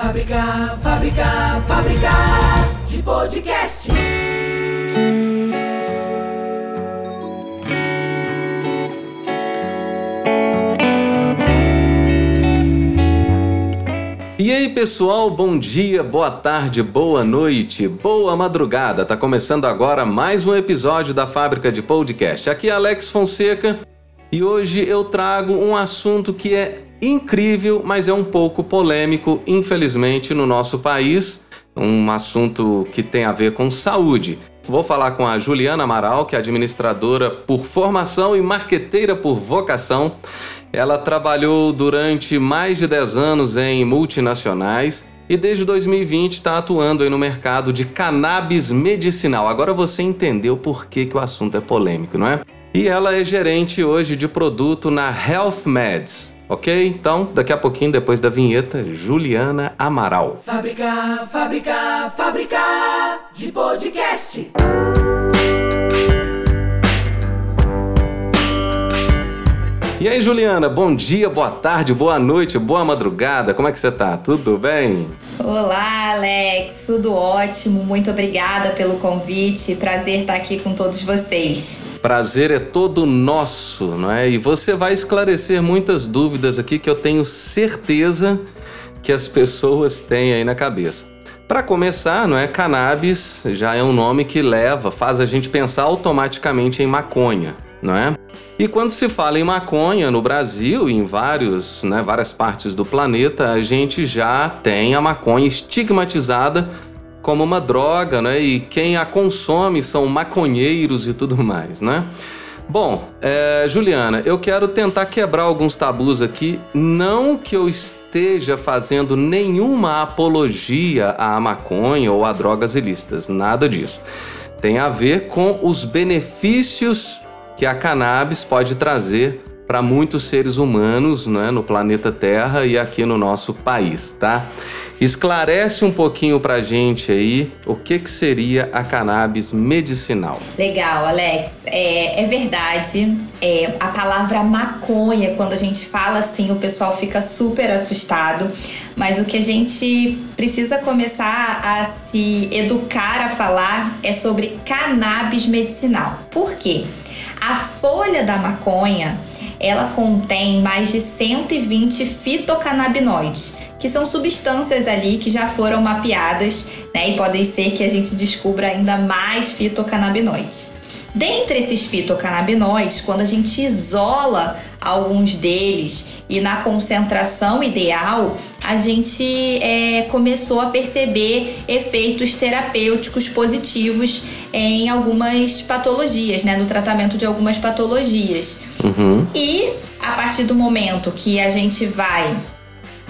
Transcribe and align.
Fábrica, 0.00 0.78
fábrica, 0.82 1.62
fábrica 1.68 2.10
de 2.86 3.02
podcast. 3.02 3.90
E 14.38 14.50
aí, 14.50 14.70
pessoal, 14.70 15.30
bom 15.30 15.58
dia, 15.58 16.02
boa 16.02 16.30
tarde, 16.30 16.82
boa 16.82 17.22
noite, 17.22 17.86
boa 17.86 18.34
madrugada. 18.34 19.04
Tá 19.04 19.18
começando 19.18 19.66
agora 19.66 20.06
mais 20.06 20.46
um 20.46 20.56
episódio 20.56 21.12
da 21.12 21.26
Fábrica 21.26 21.70
de 21.70 21.82
Podcast. 21.82 22.48
Aqui 22.48 22.70
é 22.70 22.72
Alex 22.72 23.10
Fonseca 23.10 23.80
e 24.32 24.42
hoje 24.42 24.82
eu 24.82 25.04
trago 25.04 25.52
um 25.52 25.76
assunto 25.76 26.32
que 26.32 26.54
é 26.54 26.89
incrível, 27.00 27.82
mas 27.84 28.08
é 28.08 28.12
um 28.12 28.24
pouco 28.24 28.62
polêmico, 28.62 29.40
infelizmente, 29.46 30.34
no 30.34 30.46
nosso 30.46 30.78
país. 30.78 31.44
Um 31.76 32.10
assunto 32.10 32.86
que 32.92 33.02
tem 33.02 33.24
a 33.24 33.32
ver 33.32 33.52
com 33.52 33.70
saúde. 33.70 34.38
Vou 34.68 34.84
falar 34.84 35.12
com 35.12 35.26
a 35.26 35.38
Juliana 35.38 35.84
Amaral, 35.84 36.26
que 36.26 36.36
é 36.36 36.38
administradora 36.38 37.30
por 37.30 37.64
formação 37.64 38.36
e 38.36 38.42
marqueteira 38.42 39.16
por 39.16 39.38
vocação. 39.38 40.12
Ela 40.72 40.98
trabalhou 40.98 41.72
durante 41.72 42.38
mais 42.38 42.78
de 42.78 42.86
10 42.86 43.16
anos 43.16 43.56
em 43.56 43.84
multinacionais 43.84 45.04
e 45.28 45.36
desde 45.36 45.64
2020 45.64 46.34
está 46.34 46.58
atuando 46.58 47.08
no 47.08 47.18
mercado 47.18 47.72
de 47.72 47.84
cannabis 47.84 48.70
medicinal. 48.70 49.48
Agora 49.48 49.72
você 49.72 50.02
entendeu 50.02 50.56
por 50.56 50.86
que, 50.86 51.06
que 51.06 51.16
o 51.16 51.20
assunto 51.20 51.56
é 51.56 51.60
polêmico, 51.60 52.18
não 52.18 52.26
é? 52.26 52.40
E 52.74 52.86
ela 52.86 53.14
é 53.16 53.24
gerente 53.24 53.82
hoje 53.82 54.14
de 54.14 54.28
produto 54.28 54.90
na 54.90 55.08
Health 55.10 55.66
Meds. 55.66 56.34
Ok? 56.50 56.88
Então, 56.88 57.28
daqui 57.32 57.52
a 57.52 57.56
pouquinho, 57.56 57.92
depois 57.92 58.20
da 58.20 58.28
vinheta, 58.28 58.84
Juliana 58.84 59.72
Amaral. 59.78 60.36
Fábrica, 60.42 61.24
fábrica, 61.30 62.10
fábrica 62.16 62.58
de 63.32 63.52
podcast. 63.52 64.50
E 70.00 70.08
aí, 70.08 70.18
Juliana, 70.22 70.66
bom 70.66 70.96
dia, 70.96 71.28
boa 71.28 71.50
tarde, 71.50 71.92
boa 71.92 72.18
noite, 72.18 72.58
boa 72.58 72.82
madrugada. 72.82 73.52
Como 73.52 73.68
é 73.68 73.70
que 73.70 73.78
você 73.78 73.92
tá? 73.92 74.16
Tudo 74.16 74.56
bem? 74.56 75.06
Olá, 75.38 76.12
Alex, 76.14 76.84
tudo 76.86 77.12
ótimo. 77.12 77.84
Muito 77.84 78.10
obrigada 78.10 78.70
pelo 78.70 78.94
convite. 78.94 79.74
Prazer 79.74 80.20
estar 80.20 80.36
aqui 80.36 80.58
com 80.58 80.72
todos 80.72 81.02
vocês. 81.02 81.82
Prazer 82.00 82.50
é 82.50 82.58
todo 82.58 83.04
nosso, 83.04 83.88
não 83.88 84.10
é? 84.10 84.26
E 84.26 84.38
você 84.38 84.72
vai 84.72 84.94
esclarecer 84.94 85.62
muitas 85.62 86.06
dúvidas 86.06 86.58
aqui 86.58 86.78
que 86.78 86.88
eu 86.88 86.94
tenho 86.94 87.22
certeza 87.22 88.40
que 89.02 89.12
as 89.12 89.28
pessoas 89.28 90.00
têm 90.00 90.32
aí 90.32 90.44
na 90.44 90.54
cabeça. 90.54 91.04
Para 91.46 91.62
começar, 91.62 92.26
não 92.26 92.38
é? 92.38 92.46
Cannabis 92.46 93.44
já 93.52 93.74
é 93.74 93.82
um 93.82 93.92
nome 93.92 94.24
que 94.24 94.40
leva, 94.40 94.90
faz 94.90 95.20
a 95.20 95.26
gente 95.26 95.50
pensar 95.50 95.82
automaticamente 95.82 96.82
em 96.82 96.86
maconha, 96.86 97.54
não 97.82 97.94
é? 97.94 98.14
E 98.58 98.68
quando 98.68 98.90
se 98.90 99.08
fala 99.08 99.38
em 99.38 99.44
maconha 99.44 100.10
no 100.10 100.20
Brasil 100.20 100.88
e 100.88 100.92
em 100.92 101.02
vários, 101.02 101.82
né, 101.82 102.02
várias 102.04 102.30
partes 102.30 102.74
do 102.74 102.84
planeta, 102.84 103.52
a 103.52 103.62
gente 103.62 104.04
já 104.04 104.48
tem 104.48 104.94
a 104.94 105.00
maconha 105.00 105.46
estigmatizada 105.46 106.68
como 107.22 107.42
uma 107.42 107.60
droga, 107.60 108.20
né? 108.20 108.38
E 108.38 108.60
quem 108.60 108.96
a 108.96 109.04
consome 109.04 109.82
são 109.82 110.06
maconheiros 110.06 111.08
e 111.08 111.14
tudo 111.14 111.42
mais, 111.42 111.80
né? 111.80 112.04
Bom, 112.68 113.08
é, 113.20 113.66
Juliana, 113.68 114.22
eu 114.24 114.38
quero 114.38 114.68
tentar 114.68 115.06
quebrar 115.06 115.42
alguns 115.42 115.74
tabus 115.74 116.22
aqui. 116.22 116.60
Não 116.72 117.36
que 117.36 117.56
eu 117.56 117.68
esteja 117.68 118.56
fazendo 118.56 119.16
nenhuma 119.16 120.02
apologia 120.02 121.16
à 121.18 121.40
maconha 121.40 122.12
ou 122.12 122.24
a 122.24 122.32
drogas 122.32 122.76
ilícitas, 122.76 123.28
nada 123.28 123.68
disso. 123.68 124.00
Tem 124.60 124.78
a 124.78 124.88
ver 124.88 125.26
com 125.26 125.58
os 125.62 125.84
benefícios 125.84 127.20
que 127.56 127.66
a 127.66 127.74
cannabis 127.74 128.44
pode 128.44 128.74
trazer 128.74 129.42
para 129.70 129.80
muitos 129.80 130.24
seres 130.24 130.56
humanos 130.56 131.28
né, 131.28 131.52
no 131.52 131.62
planeta 131.62 132.10
Terra 132.10 132.66
e 132.66 132.76
aqui 132.76 133.06
no 133.06 133.16
nosso 133.16 133.54
país, 133.54 134.16
tá? 134.18 134.46
Esclarece 135.00 135.84
um 135.84 135.92
pouquinho 135.92 136.40
pra 136.40 136.60
gente 136.60 137.12
aí 137.12 137.52
o 137.64 137.76
que, 137.76 138.00
que 138.00 138.10
seria 138.10 138.68
a 138.72 138.82
cannabis 138.82 139.52
medicinal. 139.52 140.40
Legal, 140.58 141.06
Alex. 141.06 141.52
É, 141.64 142.20
é 142.20 142.26
verdade. 142.26 143.16
É, 143.40 143.72
a 143.78 143.86
palavra 143.88 144.42
maconha, 144.42 145.34
quando 145.36 145.52
a 145.52 145.56
gente 145.56 145.86
fala 145.86 146.18
assim, 146.18 146.50
o 146.50 146.56
pessoal 146.56 146.98
fica 146.98 147.20
super 147.20 147.70
assustado. 147.70 148.50
Mas 148.94 149.20
o 149.20 149.24
que 149.24 149.38
a 149.38 149.42
gente 149.42 150.18
precisa 150.36 150.78
começar 150.78 151.62
a 151.64 151.84
se 151.86 152.48
educar 152.52 153.24
a 153.24 153.28
falar 153.30 153.98
é 154.02 154.12
sobre 154.12 154.58
cannabis 154.66 155.46
medicinal. 155.46 156.18
Por 156.30 156.56
quê? 156.56 156.84
A 157.50 157.56
folha 157.56 158.22
da 158.22 158.36
maconha, 158.36 159.18
ela 159.58 159.90
contém 159.96 160.62
mais 160.62 160.92
de 160.92 161.00
120 161.00 162.06
fitocannabinoides 162.06 163.54
que 163.76 163.88
são 163.88 164.06
substâncias 164.06 164.86
ali 164.86 165.16
que 165.16 165.30
já 165.30 165.48
foram 165.48 165.82
mapeadas, 165.82 166.66
né? 166.94 167.10
E 167.10 167.16
podem 167.16 167.44
ser 167.44 167.72
que 167.72 167.82
a 167.82 167.88
gente 167.88 168.14
descubra 168.14 168.68
ainda 168.68 168.98
mais 168.98 169.50
fitocannabinoides. 169.50 170.70
Dentre 171.12 171.58
esses 171.58 171.86
fitocannabinoides, 171.86 173.00
quando 173.00 173.22
a 173.22 173.24
gente 173.24 173.60
isola 173.60 174.56
alguns 174.80 175.34
deles 175.36 176.20
e 176.28 176.40
na 176.40 176.56
concentração 176.58 177.62
ideal, 177.62 178.36
a 178.64 178.76
gente 178.76 179.58
é, 179.62 180.02
começou 180.10 180.60
a 180.60 180.66
perceber 180.66 181.58
efeitos 181.66 182.34
terapêuticos 182.34 183.28
positivos 183.28 184.22
em 184.52 184.88
algumas 184.88 185.60
patologias, 185.60 186.42
né? 186.44 186.56
No 186.56 186.66
tratamento 186.66 187.18
de 187.18 187.26
algumas 187.26 187.58
patologias. 187.58 188.58
Uhum. 188.82 189.26
E 189.34 189.70
a 190.00 190.12
partir 190.12 190.44
do 190.44 190.54
momento 190.54 191.10
que 191.10 191.40
a 191.40 191.50
gente 191.50 191.84
vai 191.84 192.36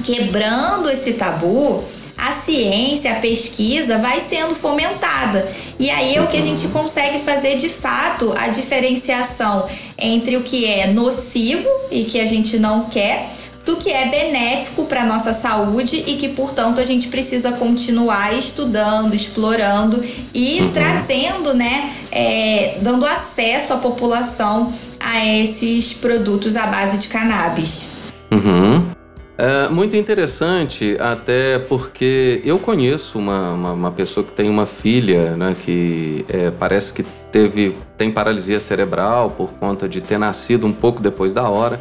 quebrando 0.03 0.89
esse 0.89 1.13
tabu, 1.13 1.85
a 2.21 2.33
ciência, 2.33 3.13
a 3.13 3.15
pesquisa 3.17 3.97
vai 3.99 4.21
sendo 4.29 4.55
fomentada. 4.55 5.51
E 5.79 5.91
aí 5.91 6.17
é 6.17 6.23
o 6.23 6.27
que 6.27 6.37
a 6.37 6.43
gente 6.43 6.69
consegue 6.69 7.19
fazer 7.21 7.57
de 7.57 7.69
fato 7.69 8.35
a 8.37 8.49
diferenciação 8.49 9.67
entre 9.97 10.37
o 10.37 10.43
que 10.43 10.67
é 10.67 10.87
nocivo 10.87 11.69
e 11.91 12.05
que 12.05 12.21
a 12.21 12.27
gente 12.27 12.59
não 12.59 12.85
quer 12.85 13.31
do 13.65 13.77
que 13.77 13.91
é 13.91 14.09
benéfico 14.09 14.85
para 14.85 15.05
nossa 15.05 15.33
saúde 15.33 16.03
e 16.07 16.17
que, 16.17 16.29
portanto, 16.29 16.81
a 16.81 16.85
gente 16.85 17.09
precisa 17.09 17.53
continuar 17.53 18.37
estudando, 18.37 19.15
explorando 19.15 20.03
e 20.35 20.61
uhum. 20.61 20.73
trazendo, 20.73 21.55
né, 21.55 21.95
é, 22.11 22.79
dando 22.81 23.07
acesso 23.07 23.73
à 23.73 23.77
população 23.77 24.73
a 24.99 25.25
esses 25.25 25.93
produtos 25.93 26.57
à 26.57 26.67
base 26.67 26.99
de 26.99 27.09
cannabis. 27.09 27.87
Uhum. 28.31 29.00
É 29.43 29.71
muito 29.71 29.97
interessante, 29.97 30.99
até 31.01 31.59
porque 31.59 32.43
eu 32.45 32.59
conheço 32.59 33.19
uma, 33.19 33.53
uma, 33.53 33.73
uma 33.73 33.91
pessoa 33.91 34.23
que 34.23 34.33
tem 34.33 34.51
uma 34.51 34.67
filha, 34.67 35.35
né, 35.35 35.57
que 35.65 36.27
é, 36.29 36.51
parece 36.51 36.93
que 36.93 37.03
teve 37.33 37.75
tem 37.97 38.11
paralisia 38.11 38.61
cerebral 38.61 39.31
por 39.31 39.49
conta 39.53 39.89
de 39.89 40.03
ter 40.03 40.19
nascido 40.19 40.67
um 40.67 40.73
pouco 40.75 41.01
depois 41.01 41.33
da 41.33 41.49
hora. 41.49 41.81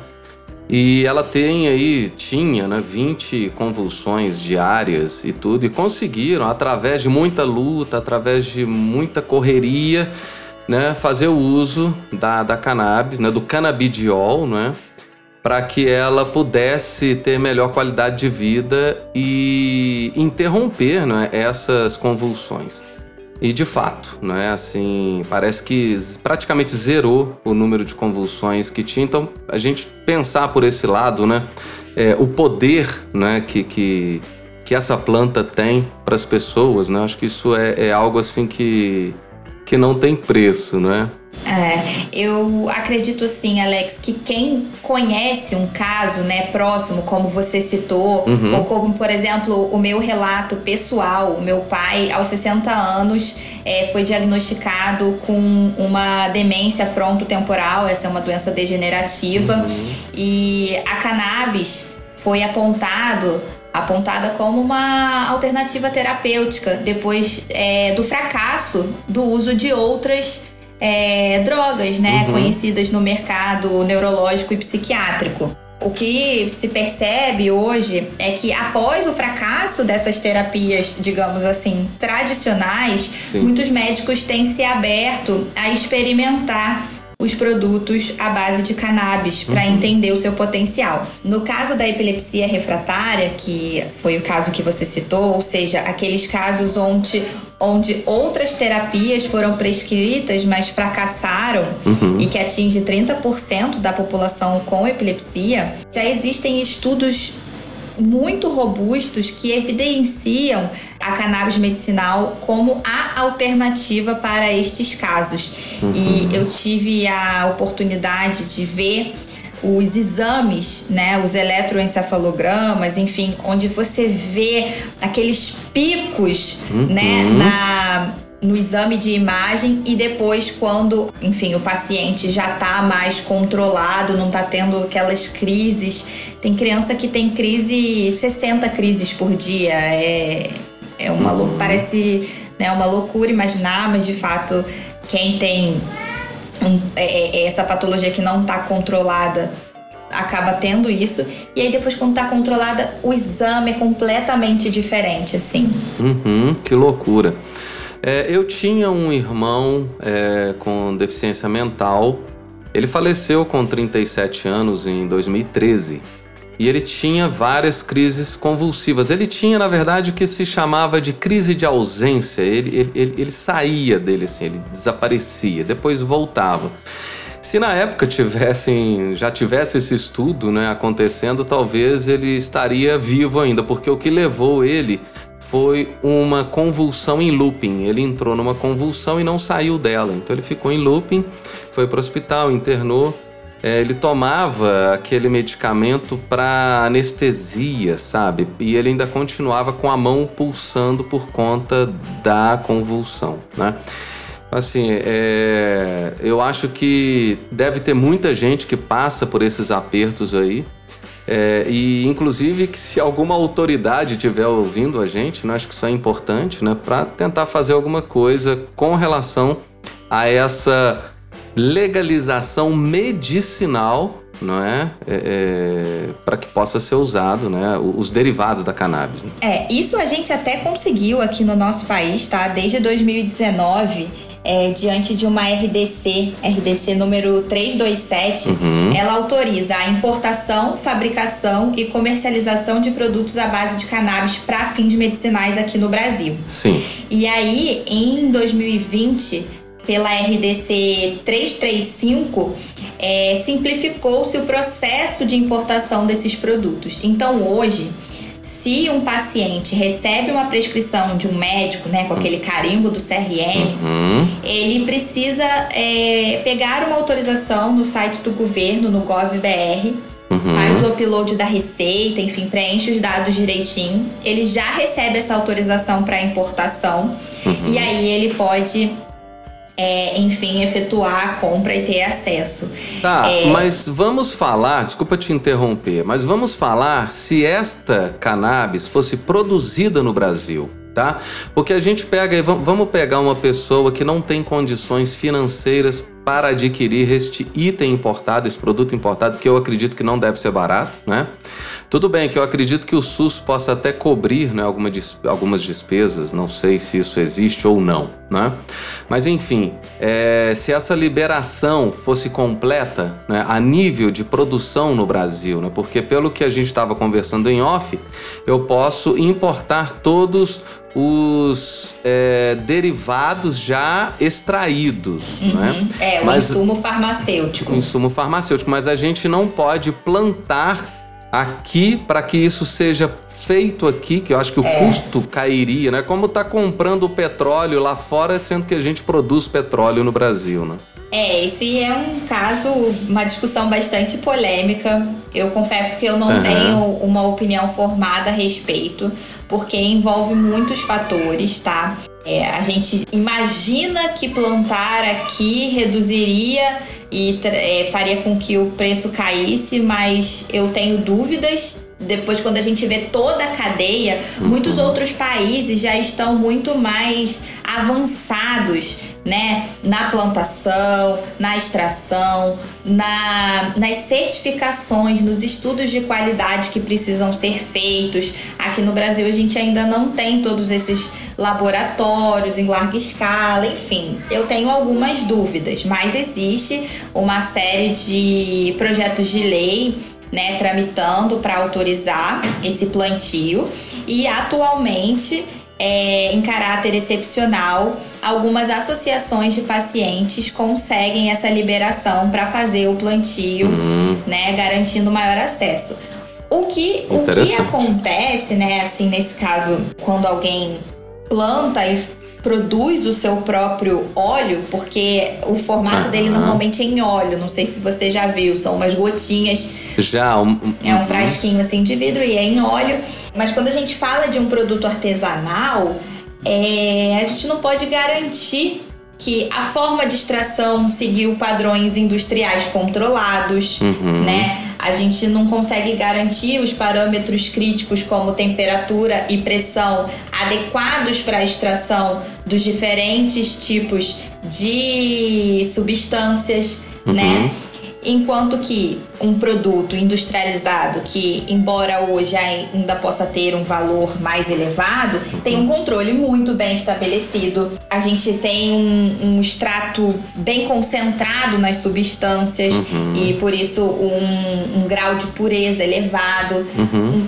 E 0.69 1.05
ela 1.05 1.21
tem 1.21 1.67
aí, 1.67 2.07
tinha, 2.15 2.65
né, 2.65 2.81
20 2.81 3.51
convulsões 3.57 4.39
diárias 4.39 5.25
e 5.25 5.33
tudo, 5.33 5.65
e 5.65 5.69
conseguiram, 5.69 6.47
através 6.47 7.01
de 7.01 7.09
muita 7.09 7.43
luta, 7.43 7.97
através 7.97 8.45
de 8.45 8.65
muita 8.65 9.21
correria, 9.21 10.09
né, 10.65 10.93
fazer 10.93 11.27
o 11.27 11.37
uso 11.37 11.93
da, 12.13 12.41
da 12.41 12.55
cannabis, 12.55 13.19
né, 13.19 13.29
do 13.29 13.41
canabidiol, 13.41 14.47
né, 14.47 14.73
para 15.41 15.61
que 15.61 15.87
ela 15.87 16.25
pudesse 16.25 17.15
ter 17.15 17.39
melhor 17.39 17.71
qualidade 17.71 18.17
de 18.17 18.29
vida 18.29 18.97
e 19.15 20.11
interromper 20.15 21.05
né, 21.05 21.29
essas 21.31 21.95
convulsões. 21.95 22.83
E 23.41 23.53
de 23.53 23.63
fato, 23.63 24.17
não 24.21 24.35
é 24.35 24.49
assim, 24.49 25.25
parece 25.29 25.63
que 25.63 25.97
praticamente 26.21 26.75
zerou 26.75 27.39
o 27.45 27.53
número 27.53 27.85
de 27.85 27.95
convulsões 27.95 28.69
que 28.69 28.83
tinha. 28.83 29.05
Então, 29.05 29.29
a 29.47 29.57
gente 29.57 29.87
pensar 30.05 30.49
por 30.49 30.65
esse 30.65 30.85
lado, 30.85 31.25
né, 31.25 31.47
é, 31.95 32.15
o 32.19 32.27
poder, 32.27 32.89
né, 33.13 33.39
que, 33.39 33.63
que, 33.63 34.21
que 34.65 34.75
essa 34.75 34.97
planta 34.97 35.41
tem 35.41 35.87
para 36.03 36.15
as 36.15 36.25
pessoas, 36.25 36.89
né, 36.89 37.01
acho 37.01 37.17
que 37.17 37.27
isso 37.27 37.55
é, 37.55 37.87
é 37.87 37.93
algo 37.93 38.19
assim 38.19 38.45
que 38.45 39.15
que 39.69 39.77
não 39.77 39.93
tem 39.93 40.15
preço, 40.15 40.79
não 40.79 40.91
é? 40.91 41.07
É, 41.45 42.05
eu 42.13 42.69
acredito 42.69 43.25
assim, 43.25 43.59
Alex, 43.59 43.97
que 43.99 44.13
quem 44.13 44.67
conhece 44.83 45.55
um 45.55 45.67
caso, 45.67 46.21
né, 46.21 46.43
próximo, 46.51 47.01
como 47.03 47.27
você 47.27 47.59
citou, 47.59 48.23
uhum. 48.27 48.55
ou 48.55 48.65
como, 48.65 48.93
por 48.93 49.09
exemplo, 49.09 49.67
o 49.71 49.79
meu 49.79 49.99
relato 49.99 50.57
pessoal, 50.57 51.31
o 51.31 51.41
meu 51.41 51.61
pai, 51.61 52.11
aos 52.11 52.27
60 52.27 52.69
anos, 52.69 53.35
é, 53.65 53.89
foi 53.91 54.03
diagnosticado 54.03 55.19
com 55.25 55.71
uma 55.77 56.27
demência 56.27 56.85
frontotemporal, 56.85 57.87
essa 57.87 58.05
é 58.05 58.09
uma 58.09 58.21
doença 58.21 58.51
degenerativa, 58.51 59.55
uhum. 59.55 59.93
e 60.13 60.77
a 60.85 60.97
cannabis 60.97 61.89
foi 62.17 62.43
apontado 62.43 63.41
apontada 63.71 64.31
como 64.31 64.59
uma 64.59 65.29
alternativa 65.29 65.91
terapêutica 65.91 66.73
depois 66.73 67.43
é, 67.49 67.93
do 67.93 68.03
fracasso 68.03 68.95
do 69.07 69.23
uso 69.23 69.55
de 69.55 69.71
outras 69.71 70.48
é, 70.79 71.39
drogas, 71.39 71.99
né, 71.99 72.25
uhum. 72.27 72.33
conhecidas 72.33 72.91
no 72.91 73.01
mercado 73.01 73.83
neurológico 73.83 74.53
e 74.53 74.57
psiquiátrico. 74.57 75.55
O 75.81 75.91
que 75.91 76.49
se 76.49 76.67
percebe 76.67 77.49
hoje 77.49 78.09
é 78.19 78.31
que 78.31 78.51
após 78.51 79.07
o 79.07 79.13
fracasso 79.13 79.85
dessas 79.85 80.19
terapias, 80.19 80.95
digamos 80.99 81.43
assim, 81.43 81.89
tradicionais, 81.97 83.09
Sim. 83.31 83.41
muitos 83.41 83.69
médicos 83.69 84.25
têm 84.25 84.53
se 84.53 84.61
aberto 84.61 85.47
a 85.55 85.69
experimentar 85.69 86.98
os 87.21 87.35
produtos 87.35 88.13
à 88.17 88.29
base 88.29 88.63
de 88.63 88.73
cannabis 88.73 89.43
para 89.43 89.65
uhum. 89.65 89.73
entender 89.73 90.13
o 90.13 90.21
seu 90.21 90.31
potencial. 90.31 91.05
No 91.21 91.41
caso 91.41 91.75
da 91.75 91.85
epilepsia 91.85 92.47
refratária, 92.47 93.31
que 93.31 93.83
foi 94.01 94.15
o 94.15 94.21
caso 94.21 94.51
que 94.51 94.63
você 94.63 94.85
citou, 94.85 95.33
ou 95.33 95.41
seja, 95.41 95.81
aqueles 95.81 96.25
casos 96.25 96.77
onde 96.77 97.21
onde 97.59 98.03
outras 98.05 98.53
terapias 98.53 99.25
foram 99.25 99.57
prescritas, 99.57 100.45
mas 100.45 100.69
fracassaram 100.69 101.67
uhum. 101.85 102.17
e 102.17 102.27
que 102.27 102.39
atinge 102.39 102.79
30% 102.79 103.79
da 103.79 103.91
população 103.91 104.61
com 104.61 104.87
epilepsia, 104.87 105.75
já 105.93 106.05
existem 106.05 106.61
estudos 106.61 107.33
muito 107.99 108.49
robustos 108.49 109.31
que 109.31 109.51
evidenciam 109.51 110.69
a 110.99 111.13
cannabis 111.13 111.57
medicinal 111.57 112.37
como 112.41 112.81
a 112.83 113.21
alternativa 113.21 114.15
para 114.15 114.51
estes 114.51 114.95
casos. 114.95 115.53
Uhum. 115.81 115.91
E 115.93 116.35
eu 116.35 116.45
tive 116.45 117.07
a 117.07 117.47
oportunidade 117.51 118.45
de 118.45 118.65
ver 118.65 119.15
os 119.61 119.95
exames, 119.95 120.85
né, 120.89 121.21
os 121.23 121.35
eletroencefalogramas, 121.35 122.97
enfim, 122.97 123.35
onde 123.43 123.67
você 123.67 124.07
vê 124.07 124.73
aqueles 125.01 125.55
picos, 125.73 126.59
uhum. 126.71 126.85
né, 126.87 127.23
na 127.37 128.13
no 128.41 128.55
exame 128.55 128.97
de 128.97 129.11
imagem 129.11 129.81
e 129.85 129.95
depois 129.95 130.49
quando, 130.49 131.13
enfim, 131.21 131.55
o 131.55 131.59
paciente 131.59 132.29
já 132.29 132.53
está 132.53 132.81
mais 132.81 133.19
controlado, 133.19 134.17
não 134.17 134.27
está 134.27 134.43
tendo 134.43 134.77
aquelas 134.77 135.27
crises. 135.27 136.05
Tem 136.41 136.55
criança 136.55 136.95
que 136.95 137.07
tem 137.07 137.29
crise, 137.29 138.11
60 138.11 138.69
crises 138.69 139.11
por 139.11 139.35
dia. 139.35 139.73
É, 139.73 140.51
é 140.97 141.11
uma 141.11 141.33
uhum. 141.33 141.57
parece 141.57 142.29
né, 142.57 142.71
uma 142.71 142.85
loucura 142.85 143.29
imaginar, 143.29 143.89
mas 143.89 144.05
de 144.05 144.13
fato 144.13 144.63
quem 145.07 145.37
tem 145.37 145.81
um, 146.61 146.79
é, 146.95 147.05
é, 147.05 147.43
é 147.43 147.47
essa 147.47 147.63
patologia 147.63 148.11
que 148.11 148.21
não 148.21 148.41
está 148.41 148.59
controlada 148.59 149.51
acaba 150.11 150.53
tendo 150.53 150.89
isso. 150.89 151.25
E 151.55 151.61
aí 151.61 151.71
depois 151.71 151.95
quando 151.95 152.11
está 152.11 152.27
controlada, 152.27 152.95
o 153.03 153.13
exame 153.13 153.71
é 153.71 153.73
completamente 153.73 154.69
diferente, 154.69 155.35
assim. 155.35 155.71
Uhum, 155.99 156.55
que 156.63 156.73
loucura. 156.73 157.35
É, 158.01 158.27
eu 158.29 158.45
tinha 158.45 158.89
um 158.89 159.11
irmão 159.11 159.89
é, 159.99 160.55
com 160.57 160.95
deficiência 160.95 161.49
mental. 161.49 162.19
Ele 162.73 162.87
faleceu 162.87 163.45
com 163.45 163.65
37 163.65 164.47
anos 164.47 164.87
em 164.87 165.07
2013. 165.07 166.01
E 166.57 166.67
ele 166.67 166.81
tinha 166.81 167.27
várias 167.27 167.81
crises 167.81 168.35
convulsivas. 168.35 169.09
Ele 169.09 169.25
tinha, 169.27 169.57
na 169.57 169.67
verdade, 169.67 170.11
o 170.11 170.13
que 170.13 170.27
se 170.27 170.45
chamava 170.45 170.99
de 170.99 171.13
crise 171.13 171.55
de 171.55 171.65
ausência. 171.65 172.41
Ele, 172.41 172.77
ele, 172.77 172.91
ele, 172.93 173.13
ele 173.17 173.31
saía 173.31 173.97
dele, 173.97 174.25
assim, 174.25 174.45
ele 174.45 174.61
desaparecia, 174.71 175.63
depois 175.63 176.01
voltava. 176.01 176.69
Se 177.41 177.57
na 177.57 177.73
época 177.73 178.05
tivessem, 178.05 179.15
já 179.15 179.31
tivesse 179.31 179.77
esse 179.77 179.95
estudo 179.95 180.51
né, 180.51 180.69
acontecendo, 180.69 181.45
talvez 181.45 182.09
ele 182.09 182.35
estaria 182.35 182.97
vivo 182.97 183.39
ainda, 183.39 183.63
porque 183.63 183.89
o 183.89 183.95
que 183.95 184.09
levou 184.09 184.65
ele 184.65 184.99
foi 185.49 185.95
uma 186.03 186.43
convulsão 186.43 187.21
em 187.21 187.31
looping. 187.31 187.85
Ele 187.85 188.01
entrou 188.01 188.35
numa 188.35 188.53
convulsão 188.53 189.19
e 189.19 189.23
não 189.23 189.39
saiu 189.39 189.79
dela. 189.79 190.13
Então 190.13 190.35
ele 190.35 190.43
ficou 190.43 190.71
em 190.71 190.77
looping, 190.77 191.25
foi 191.71 191.87
para 191.87 191.97
o 191.97 191.99
hospital, 191.99 192.51
internou. 192.51 193.17
É, 193.61 193.81
ele 193.81 193.93
tomava 193.93 194.93
aquele 194.93 195.27
medicamento 195.27 196.17
para 196.29 196.85
anestesia, 196.85 197.97
sabe? 197.97 198.47
E 198.59 198.75
ele 198.75 198.89
ainda 198.89 199.05
continuava 199.05 199.73
com 199.73 199.91
a 199.91 199.97
mão 199.97 200.29
pulsando 200.33 201.03
por 201.03 201.27
conta 201.27 201.91
da 202.23 202.61
convulsão, 202.63 203.39
né? 203.57 203.75
Assim, 204.51 204.87
é, 204.91 206.13
eu 206.21 206.41
acho 206.41 206.69
que 206.69 207.37
deve 207.51 207.79
ter 207.79 207.93
muita 207.93 208.33
gente 208.33 208.65
que 208.65 208.77
passa 208.77 209.25
por 209.25 209.41
esses 209.41 209.71
apertos 209.71 210.33
aí. 210.33 210.65
É, 211.31 211.63
e 211.69 212.07
inclusive 212.07 212.65
que 212.65 212.79
se 212.79 212.99
alguma 212.99 213.35
autoridade 213.35 214.13
estiver 214.15 214.47
ouvindo 214.47 214.99
a 214.99 215.05
gente, 215.05 215.45
né, 215.45 215.53
acho 215.53 215.67
que 215.67 215.73
isso 215.75 215.85
é 215.85 215.91
importante, 215.91 216.63
né, 216.65 216.75
para 216.83 217.05
tentar 217.05 217.45
fazer 217.45 217.73
alguma 217.73 218.01
coisa 218.01 218.63
com 218.75 218.95
relação 218.95 219.57
a 220.09 220.27
essa 220.27 221.13
legalização 221.55 222.75
medicinal, 222.75 224.23
não 224.41 224.63
é, 224.63 224.89
é, 225.05 225.15
é 225.15 226.09
para 226.25 226.35
que 226.35 226.47
possa 226.47 226.79
ser 226.79 226.95
usado, 226.95 227.47
né, 227.47 227.77
os 227.77 228.09
derivados 228.09 228.63
da 228.63 228.73
cannabis. 228.73 229.23
Né? 229.23 229.29
É, 229.39 229.71
isso 229.71 229.97
a 229.97 230.07
gente 230.07 230.33
até 230.33 230.57
conseguiu 230.57 231.21
aqui 231.21 231.43
no 231.43 231.55
nosso 231.55 231.85
país, 231.85 232.27
tá? 232.27 232.47
Desde 232.47 232.79
2019 232.79 234.28
é, 234.43 234.71
diante 234.71 235.15
de 235.15 235.25
uma 235.25 235.41
RDC, 235.43 236.33
RDC 236.43 236.95
número 236.95 237.43
327, 237.43 238.49
uhum. 238.49 238.95
ela 238.95 239.13
autoriza 239.13 239.75
a 239.75 239.89
importação, 239.89 240.77
fabricação 240.77 241.73
e 241.75 241.85
comercialização 241.85 242.79
de 242.79 242.91
produtos 242.91 243.37
à 243.37 243.47
base 243.47 243.75
de 243.75 243.85
cannabis 243.85 244.37
para 244.37 244.65
fins 244.67 244.93
medicinais 244.93 245.57
aqui 245.57 245.77
no 245.77 245.89
Brasil. 245.89 246.35
Sim. 246.47 246.83
E 247.09 247.27
aí, 247.27 247.83
em 247.87 248.31
2020, 248.31 249.45
pela 249.85 250.09
RDC 250.09 251.19
335, 251.25 252.55
é, 252.99 253.41
simplificou-se 253.45 254.37
o 254.37 254.41
processo 254.43 255.25
de 255.25 255.35
importação 255.35 256.05
desses 256.05 256.35
produtos. 256.35 256.99
Então, 257.03 257.47
hoje, 257.47 257.89
se 258.49 258.89
um 258.89 259.01
paciente 259.01 259.75
recebe 259.75 260.31
uma 260.31 260.45
prescrição 260.45 261.15
de 261.15 261.27
um 261.27 261.33
médico, 261.33 261.87
né, 261.87 262.05
com 262.05 262.13
aquele 262.13 262.37
carimbo 262.37 262.89
do 262.89 262.99
CRM, 262.99 263.77
uhum. 263.81 264.27
ele 264.43 264.85
precisa 264.85 265.43
é, 265.71 266.41
pegar 266.43 266.85
uma 266.87 266.95
autorização 266.97 267.73
no 267.73 267.83
site 267.83 268.17
do 268.21 268.31
governo, 268.31 268.89
no 268.89 269.01
GovBR, 269.01 269.93
uhum. 270.29 270.39
faz 270.39 270.83
o 270.83 270.89
upload 270.89 271.35
da 271.35 271.45
receita, 271.45 272.19
enfim, 272.19 272.47
preenche 272.47 272.91
os 272.91 272.99
dados 272.99 273.35
direitinho. 273.35 274.05
Ele 274.25 274.45
já 274.45 274.69
recebe 274.71 275.19
essa 275.19 275.35
autorização 275.35 276.03
para 276.03 276.21
importação 276.21 277.15
uhum. 277.45 277.71
e 277.71 277.77
aí 277.77 278.09
ele 278.09 278.33
pode 278.33 278.91
é, 279.81 280.19
enfim, 280.19 280.61
efetuar 280.61 281.29
a 281.29 281.33
compra 281.35 281.73
e 281.73 281.85
ter 281.85 282.01
acesso. 282.01 282.69
Tá, 283.01 283.31
é... 283.31 283.45
mas 283.45 283.87
vamos 283.87 284.31
falar, 284.31 284.83
desculpa 284.83 285.15
te 285.15 285.31
interromper, 285.31 286.03
mas 286.03 286.21
vamos 286.21 286.53
falar 286.53 287.09
se 287.09 287.45
esta 287.45 288.13
cannabis 288.19 288.89
fosse 288.89 289.15
produzida 289.15 290.03
no 290.03 290.11
Brasil. 290.11 290.69
Tá? 290.93 291.19
Porque 291.55 291.71
a 291.71 291.79
gente 291.79 292.05
pega, 292.05 292.43
vamos 292.43 292.89
pegar 292.89 293.21
uma 293.21 293.35
pessoa 293.35 293.89
que 293.89 294.03
não 294.03 294.19
tem 294.19 294.43
condições 294.43 295.15
financeiras 295.15 296.03
para 296.25 296.49
adquirir 296.49 297.09
este 297.13 297.47
item 297.55 297.93
importado, 297.93 298.49
esse 298.49 298.57
produto 298.57 298.93
importado, 298.93 299.37
que 299.37 299.47
eu 299.47 299.55
acredito 299.55 299.95
que 299.95 300.03
não 300.03 300.19
deve 300.19 300.37
ser 300.37 300.51
barato, 300.51 300.97
né? 301.07 301.27
Tudo 301.89 302.07
bem 302.07 302.29
que 302.29 302.37
eu 302.37 302.43
acredito 302.43 302.85
que 302.85 302.95
o 302.95 303.01
SUS 303.01 303.39
possa 303.39 303.71
até 303.71 303.91
cobrir 303.91 304.53
né, 304.53 304.61
alguma, 304.61 304.91
algumas 305.25 305.63
despesas, 305.63 306.31
não 306.31 306.47
sei 306.47 306.77
se 306.77 306.99
isso 306.99 307.19
existe 307.19 307.67
ou 307.67 307.81
não, 307.81 308.11
né? 308.29 308.53
Mas 309.09 309.25
enfim, 309.25 309.73
é, 309.99 310.53
se 310.55 310.71
essa 310.71 310.93
liberação 310.93 311.91
fosse 311.91 312.29
completa 312.29 313.19
né, 313.27 313.43
a 313.47 313.59
nível 313.59 314.11
de 314.11 314.23
produção 314.23 314.93
no 314.93 315.03
Brasil, 315.03 315.59
né, 315.59 315.71
porque 315.73 315.99
pelo 315.99 316.29
que 316.29 316.43
a 316.43 316.49
gente 316.49 316.67
estava 316.67 316.93
conversando 316.93 317.49
em 317.49 317.59
off, 317.59 317.97
eu 318.45 318.59
posso 318.65 319.17
importar 319.17 319.93
todos 320.03 320.61
os 320.93 321.95
é, 322.03 322.55
derivados 322.67 323.57
já 323.57 324.13
extraídos, 324.19 325.23
uhum. 325.41 325.53
né? 325.53 325.87
É, 325.99 326.21
o 326.21 326.25
mas, 326.25 326.49
insumo 326.49 326.75
farmacêutico. 326.75 327.73
O 327.73 327.75
insumo 327.75 328.09
farmacêutico, 328.11 328.69
mas 328.69 328.87
a 328.87 328.95
gente 328.95 329.27
não 329.27 329.47
pode 329.47 329.91
plantar 329.91 330.98
aqui 331.31 331.95
para 331.95 332.21
que 332.21 332.37
isso 332.37 332.65
seja 332.65 333.11
feito 333.27 333.87
aqui, 333.87 334.19
que 334.19 334.33
eu 334.33 334.39
acho 334.39 334.53
que 334.53 334.59
o 334.59 334.65
é. 334.65 334.85
custo 334.85 335.21
cairia, 335.21 335.91
né? 335.91 336.01
Como 336.01 336.27
tá 336.27 336.43
comprando 336.43 337.03
o 337.03 337.09
petróleo 337.09 337.79
lá 337.79 337.95
fora, 337.95 338.37
sendo 338.37 338.65
que 338.65 338.75
a 338.75 338.79
gente 338.79 339.01
produz 339.01 339.47
petróleo 339.47 340.03
no 340.03 340.11
Brasil, 340.11 340.65
né? 340.65 340.77
É, 341.11 341.43
esse 341.43 341.79
é 341.79 341.91
um 341.91 342.19
caso, 342.27 342.69
uma 343.07 343.23
discussão 343.23 343.67
bastante 343.67 344.19
polêmica. 344.19 345.07
Eu 345.33 345.49
confesso 345.49 345.97
que 345.99 346.05
eu 346.05 346.17
não 346.17 346.27
uhum. 346.27 346.43
tenho 346.43 346.83
uma 347.01 347.23
opinião 347.23 347.67
formada 347.69 348.29
a 348.29 348.33
respeito, 348.33 349.11
porque 349.47 349.75
envolve 349.75 350.35
muitos 350.35 350.81
fatores, 350.81 351.59
tá? 351.59 351.97
É, 352.29 352.47
a 352.47 352.61
gente 352.61 353.07
imagina 353.11 354.09
que 354.09 354.29
plantar 354.29 355.03
aqui 355.03 355.69
reduziria 355.69 356.77
e 357.11 357.39
é, 357.43 357.89
faria 357.91 358.17
com 358.17 358.37
que 358.37 358.55
o 358.55 358.67
preço 358.77 359.09
caísse, 359.09 359.79
mas 359.79 360.45
eu 360.53 360.67
tenho 360.67 360.99
dúvidas 360.99 361.83
depois 361.99 362.39
quando 362.39 362.57
a 362.57 362.61
gente 362.61 362.85
vê 362.85 362.99
toda 362.99 363.43
a 363.43 363.47
cadeia, 363.47 364.21
uhum. 364.39 364.47
muitos 364.47 364.77
outros 364.77 365.11
países 365.11 365.81
já 365.81 365.97
estão 365.97 366.35
muito 366.35 366.77
mais 366.77 367.41
avançados 367.63 368.97
né, 369.29 369.69
na 369.83 370.09
plantação, 370.09 371.19
na 371.37 371.55
extração, 371.55 372.57
na, 372.83 373.73
nas 373.77 374.07
certificações, 374.07 375.21
nos 375.21 375.43
estudos 375.43 375.91
de 375.91 376.01
qualidade 376.01 376.69
que 376.69 376.79
precisam 376.79 377.31
ser 377.31 377.59
feitos. 377.59 378.33
Aqui 378.57 378.81
no 378.81 378.91
Brasil 378.91 379.27
a 379.27 379.31
gente 379.31 379.57
ainda 379.57 379.85
não 379.85 380.11
tem 380.11 380.41
todos 380.41 380.71
esses 380.71 381.07
laboratórios 381.37 382.57
em 382.57 382.65
larga 382.65 382.97
escala, 382.97 383.67
enfim. 383.67 384.19
Eu 384.31 384.47
tenho 384.47 384.67
algumas 384.67 385.19
dúvidas, 385.23 385.85
mas 385.85 386.15
existe 386.15 386.89
uma 387.13 387.41
série 387.41 387.89
de 387.89 388.73
projetos 388.79 389.29
de 389.29 389.43
lei 389.43 389.95
né, 390.31 390.57
tramitando 390.57 391.37
para 391.37 391.57
autorizar 391.57 392.41
esse 392.63 392.87
plantio 392.87 393.69
e 394.07 394.27
atualmente 394.27 395.45
é, 395.79 396.33
em 396.33 396.41
caráter 396.41 396.93
excepcional, 396.93 397.95
algumas 398.21 398.69
associações 398.69 399.55
de 399.55 399.61
pacientes 399.61 400.51
conseguem 400.51 401.31
essa 401.31 401.49
liberação 401.49 402.29
para 402.29 402.47
fazer 402.47 402.89
o 402.89 402.95
plantio, 402.95 403.67
uhum. 403.67 404.17
né, 404.27 404.51
garantindo 404.53 405.09
maior 405.09 405.37
acesso. 405.37 405.95
O 406.49 406.65
que, 406.65 407.05
o 407.09 407.23
que 407.23 407.55
acontece, 407.55 408.55
né, 408.55 408.81
assim, 408.81 409.07
nesse 409.07 409.35
caso, 409.35 409.79
quando 410.01 410.25
alguém 410.25 410.77
planta 411.29 411.85
e 411.87 412.03
produz 412.41 413.05
o 413.05 413.13
seu 413.13 413.37
próprio 413.37 414.05
óleo, 414.15 414.63
porque 414.71 415.33
o 415.47 415.55
formato 415.55 416.05
uhum. 416.05 416.11
dele 416.11 416.29
normalmente 416.29 416.81
é 416.81 416.85
em 416.85 417.01
óleo. 417.01 417.37
Não 417.37 417.49
sei 417.49 417.65
se 417.65 417.79
você 417.79 418.09
já 418.09 418.27
viu, 418.27 418.55
são 418.55 418.75
umas 418.75 418.93
gotinhas. 418.93 419.67
Já. 420.01 420.39
Um, 420.39 420.49
um, 420.49 420.73
é 420.83 420.95
um 420.95 421.05
frasquinho 421.05 421.59
assim 421.59 421.83
de 421.83 421.95
vidro 421.95 422.23
e 422.23 422.37
é 422.37 422.43
em 422.43 422.61
óleo. 422.61 422.99
Mas 423.35 423.51
quando 423.51 423.67
a 423.67 423.71
gente 423.71 423.95
fala 423.95 424.27
de 424.27 424.39
um 424.39 424.47
produto 424.47 424.85
artesanal, 424.85 425.95
é, 426.45 427.19
a 427.21 427.27
gente 427.27 427.47
não 427.47 427.57
pode 427.57 427.85
garantir 427.85 428.81
que 429.19 429.49
a 429.51 429.65
forma 429.65 430.05
de 430.05 430.15
extração 430.15 430.87
seguiu 430.87 431.35
padrões 431.35 431.97
industriais 431.97 432.65
controlados, 432.71 433.81
uhum. 433.81 434.23
né? 434.23 434.65
A 434.79 434.93
gente 434.93 435.27
não 435.27 435.45
consegue 435.47 435.93
garantir 435.97 436.57
os 436.59 436.71
parâmetros 436.71 437.49
críticos 437.49 438.01
como 438.01 438.31
temperatura 438.31 439.25
e 439.29 439.39
pressão 439.39 440.09
adequados 440.31 441.19
para 441.19 441.39
a 441.39 441.43
extração 441.43 442.23
dos 442.45 442.63
diferentes 442.63 443.55
tipos 443.55 444.15
de 444.45 445.69
substâncias, 445.75 446.83
uhum. 447.05 447.11
né? 447.11 447.51
Enquanto 448.03 448.57
que 448.59 449.01
um 449.19 449.37
produto 449.37 449.95
industrializado, 449.95 451.01
que 451.01 451.43
embora 451.49 452.05
hoje 452.05 452.35
ainda 452.35 452.95
possa 452.95 453.25
ter 453.25 453.53
um 453.53 453.63
valor 453.63 454.21
mais 454.21 454.49
elevado, 454.49 455.19
tem 455.43 455.57
um 455.57 455.67
controle 455.67 456.13
muito 456.13 456.53
bem 456.53 456.73
estabelecido. 456.73 457.71
A 457.89 457.99
gente 457.99 458.33
tem 458.33 458.71
um, 458.71 459.17
um 459.23 459.41
extrato 459.41 460.15
bem 460.35 460.65
concentrado 460.65 461.57
nas 461.57 461.77
substâncias 461.77 462.73
uhum. 462.73 463.15
e 463.15 463.33
por 463.33 463.53
isso 463.53 463.83
um, 463.83 464.79
um, 464.79 464.87
grau 464.87 465.15
de 465.15 465.27
pureza 465.27 465.83
elevado, 465.83 466.65
uhum. 466.77 467.27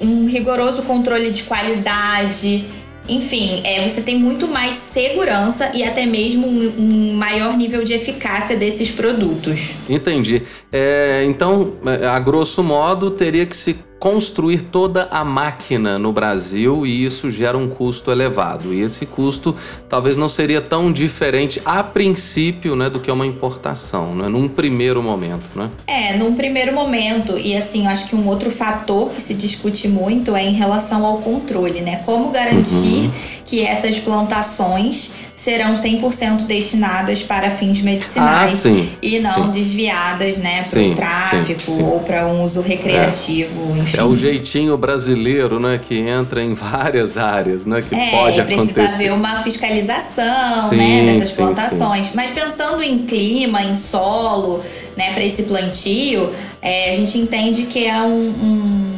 um, 0.00 0.22
um 0.22 0.26
rigoroso 0.26 0.82
controle 0.82 1.32
de 1.32 1.42
qualidade 1.42 2.64
enfim, 3.08 3.60
é, 3.64 3.86
você 3.86 4.00
tem 4.00 4.18
muito 4.18 4.48
mais 4.48 4.74
segurança 4.74 5.70
e 5.74 5.84
até 5.84 6.06
mesmo 6.06 6.46
um, 6.46 6.72
um 6.78 7.14
maior 7.14 7.56
nível 7.56 7.84
de 7.84 7.92
eficácia 7.92 8.56
desses 8.56 8.90
produtos. 8.90 9.72
Entendi. 9.88 10.42
É, 10.72 11.22
então, 11.26 11.74
é, 11.84 12.06
a 12.06 12.18
grosso 12.18 12.62
modo, 12.62 13.10
teria 13.10 13.44
que 13.44 13.56
se 13.56 13.76
construir 14.04 14.64
toda 14.64 15.08
a 15.10 15.24
máquina 15.24 15.98
no 15.98 16.12
Brasil 16.12 16.84
e 16.84 17.06
isso 17.06 17.30
gera 17.30 17.56
um 17.56 17.70
custo 17.70 18.12
elevado. 18.12 18.74
E 18.74 18.82
esse 18.82 19.06
custo 19.06 19.56
talvez 19.88 20.14
não 20.14 20.28
seria 20.28 20.60
tão 20.60 20.92
diferente 20.92 21.58
a 21.64 21.82
princípio, 21.82 22.76
né, 22.76 22.90
do 22.90 23.00
que 23.00 23.10
uma 23.10 23.26
importação, 23.26 24.14
né, 24.14 24.28
num 24.28 24.46
primeiro 24.46 25.02
momento, 25.02 25.46
né? 25.56 25.70
É, 25.86 26.18
num 26.18 26.34
primeiro 26.34 26.74
momento. 26.74 27.38
E 27.38 27.56
assim, 27.56 27.86
eu 27.86 27.90
acho 27.90 28.06
que 28.06 28.14
um 28.14 28.28
outro 28.28 28.50
fator 28.50 29.08
que 29.08 29.22
se 29.22 29.32
discute 29.32 29.88
muito 29.88 30.36
é 30.36 30.44
em 30.44 30.52
relação 30.52 31.06
ao 31.06 31.22
controle, 31.22 31.80
né? 31.80 32.02
Como 32.04 32.28
garantir 32.28 33.06
uhum. 33.06 33.12
que 33.46 33.62
essas 33.62 33.98
plantações 33.98 35.12
serão 35.44 35.74
100% 35.74 36.46
destinadas 36.46 37.22
para 37.22 37.50
fins 37.50 37.82
medicinais 37.82 38.50
ah, 38.50 38.56
sim, 38.56 38.88
e 39.02 39.20
não 39.20 39.44
sim. 39.44 39.50
desviadas, 39.50 40.38
né, 40.38 40.64
para 40.70 40.80
o 40.80 40.94
tráfico 40.94 41.60
sim, 41.60 41.82
ou 41.82 42.00
para 42.00 42.26
um 42.26 42.42
uso 42.42 42.62
recreativo, 42.62 43.76
é. 43.76 43.80
enfim. 43.80 43.98
É 43.98 44.02
o 44.02 44.16
jeitinho 44.16 44.78
brasileiro, 44.78 45.60
né, 45.60 45.78
que 45.78 45.98
entra 45.98 46.42
em 46.42 46.54
várias 46.54 47.18
áreas, 47.18 47.66
né, 47.66 47.84
que 47.86 47.94
é, 47.94 48.10
pode 48.10 48.40
acontecer. 48.40 48.72
precisa 48.72 48.94
haver 48.94 49.12
uma 49.12 49.42
fiscalização, 49.42 50.70
né, 50.72 51.12
dessas 51.12 51.32
plantações. 51.32 52.10
Mas 52.14 52.30
pensando 52.30 52.82
em 52.82 53.00
clima, 53.00 53.62
em 53.62 53.74
solo, 53.74 54.62
né, 54.96 55.12
para 55.12 55.24
esse 55.24 55.42
plantio, 55.42 56.30
é, 56.62 56.90
a 56.90 56.94
gente 56.94 57.18
entende 57.18 57.64
que 57.64 57.84
é 57.84 58.00
um, 58.00 58.28
um, 58.30 58.92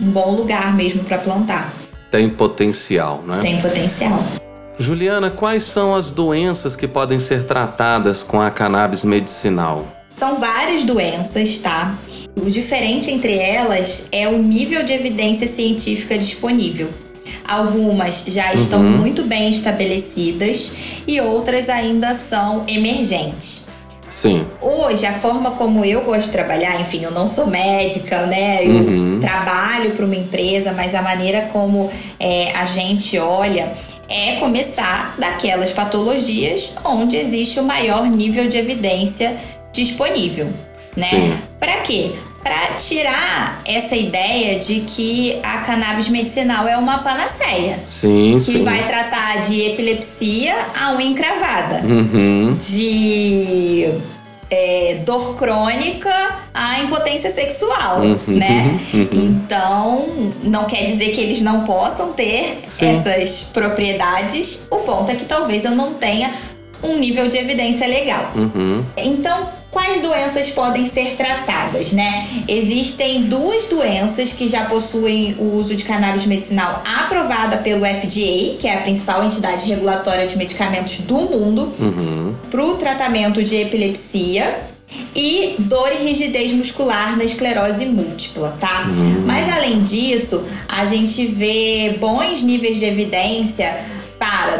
um 0.00 0.10
bom 0.10 0.34
lugar 0.34 0.74
mesmo 0.74 1.04
para 1.04 1.18
plantar. 1.18 1.72
Tem 2.10 2.28
potencial, 2.28 3.22
né? 3.24 3.38
Tem 3.40 3.60
potencial. 3.60 4.20
Juliana, 4.78 5.30
quais 5.30 5.64
são 5.64 5.94
as 5.94 6.10
doenças 6.10 6.74
que 6.74 6.88
podem 6.88 7.18
ser 7.18 7.44
tratadas 7.44 8.22
com 8.22 8.40
a 8.40 8.50
cannabis 8.50 9.04
medicinal? 9.04 9.86
São 10.18 10.38
várias 10.38 10.84
doenças, 10.84 11.60
tá? 11.60 11.94
O 12.36 12.50
diferente 12.50 13.10
entre 13.10 13.36
elas 13.36 14.06
é 14.10 14.28
o 14.28 14.38
nível 14.38 14.82
de 14.82 14.92
evidência 14.92 15.46
científica 15.46 16.16
disponível. 16.16 16.88
Algumas 17.46 18.24
já 18.26 18.54
estão 18.54 18.80
uhum. 18.80 18.98
muito 18.98 19.24
bem 19.24 19.50
estabelecidas 19.50 20.72
e 21.06 21.20
outras 21.20 21.68
ainda 21.68 22.14
são 22.14 22.64
emergentes. 22.68 23.66
Sim. 24.08 24.46
Hoje, 24.60 25.06
a 25.06 25.12
forma 25.14 25.52
como 25.52 25.84
eu 25.84 26.02
gosto 26.02 26.26
de 26.26 26.32
trabalhar, 26.32 26.78
enfim, 26.80 27.02
eu 27.02 27.10
não 27.10 27.26
sou 27.26 27.46
médica, 27.46 28.26
né? 28.26 28.64
Eu 28.64 28.74
uhum. 28.74 29.20
trabalho 29.20 29.92
para 29.92 30.04
uma 30.04 30.14
empresa, 30.14 30.72
mas 30.72 30.94
a 30.94 31.00
maneira 31.00 31.48
como 31.52 31.90
é, 32.20 32.52
a 32.52 32.66
gente 32.66 33.18
olha 33.18 33.72
é 34.12 34.36
começar 34.36 35.14
daquelas 35.18 35.70
patologias 35.70 36.74
onde 36.84 37.16
existe 37.16 37.58
o 37.58 37.64
maior 37.64 38.06
nível 38.06 38.46
de 38.46 38.58
evidência 38.58 39.36
disponível, 39.72 40.48
né? 40.96 41.38
Para 41.58 41.78
quê? 41.78 42.12
Para 42.42 42.74
tirar 42.76 43.62
essa 43.64 43.94
ideia 43.94 44.58
de 44.58 44.80
que 44.80 45.38
a 45.42 45.58
cannabis 45.58 46.08
medicinal 46.08 46.66
é 46.66 46.76
uma 46.76 46.98
panaceia. 46.98 47.80
Sim, 47.86 48.34
que 48.34 48.40
sim. 48.40 48.64
vai 48.64 48.86
tratar 48.86 49.40
de 49.40 49.60
epilepsia 49.62 50.54
a 50.78 50.92
unha 50.92 51.06
encravada. 51.06 51.86
Uhum. 51.86 52.56
De 52.58 53.88
é, 54.52 54.96
dor 55.06 55.34
crônica 55.34 56.12
à 56.52 56.78
impotência 56.80 57.30
sexual, 57.30 58.00
uhum, 58.00 58.18
né? 58.26 58.78
Uhum. 58.92 59.08
Então, 59.10 60.32
não 60.42 60.66
quer 60.66 60.84
dizer 60.84 61.12
que 61.12 61.20
eles 61.22 61.40
não 61.40 61.64
possam 61.64 62.12
ter 62.12 62.62
Sim. 62.66 62.84
essas 62.84 63.44
propriedades. 63.44 64.66
O 64.70 64.80
ponto 64.80 65.10
é 65.10 65.14
que 65.14 65.24
talvez 65.24 65.64
eu 65.64 65.70
não 65.70 65.94
tenha 65.94 66.34
um 66.82 66.98
nível 66.98 67.28
de 67.28 67.38
evidência 67.38 67.86
legal. 67.86 68.30
Uhum. 68.36 68.84
Então, 68.94 69.48
quais 69.72 70.02
doenças 70.02 70.50
podem 70.50 70.88
ser 70.88 71.16
tratadas, 71.16 71.92
né? 71.92 72.28
Existem 72.46 73.22
duas 73.22 73.66
doenças 73.66 74.32
que 74.34 74.46
já 74.46 74.66
possuem 74.66 75.34
o 75.38 75.56
uso 75.56 75.74
de 75.74 75.82
cannabis 75.82 76.26
medicinal 76.26 76.82
aprovada 76.84 77.56
pelo 77.56 77.80
FDA, 77.80 78.58
que 78.60 78.68
é 78.68 78.74
a 78.74 78.82
principal 78.82 79.24
entidade 79.24 79.66
regulatória 79.66 80.26
de 80.26 80.36
medicamentos 80.36 80.98
do 80.98 81.16
mundo, 81.22 81.72
uhum. 81.80 82.34
para 82.50 82.62
o 82.62 82.74
tratamento 82.74 83.42
de 83.42 83.56
epilepsia 83.56 84.60
e 85.16 85.54
dor 85.58 85.90
e 85.90 86.04
rigidez 86.04 86.52
muscular 86.52 87.16
na 87.16 87.24
esclerose 87.24 87.86
múltipla, 87.86 88.54
tá? 88.60 88.84
Uhum. 88.88 89.22
Mas 89.24 89.50
além 89.50 89.80
disso, 89.80 90.44
a 90.68 90.84
gente 90.84 91.24
vê 91.26 91.96
bons 91.98 92.42
níveis 92.42 92.78
de 92.78 92.84
evidência 92.84 93.74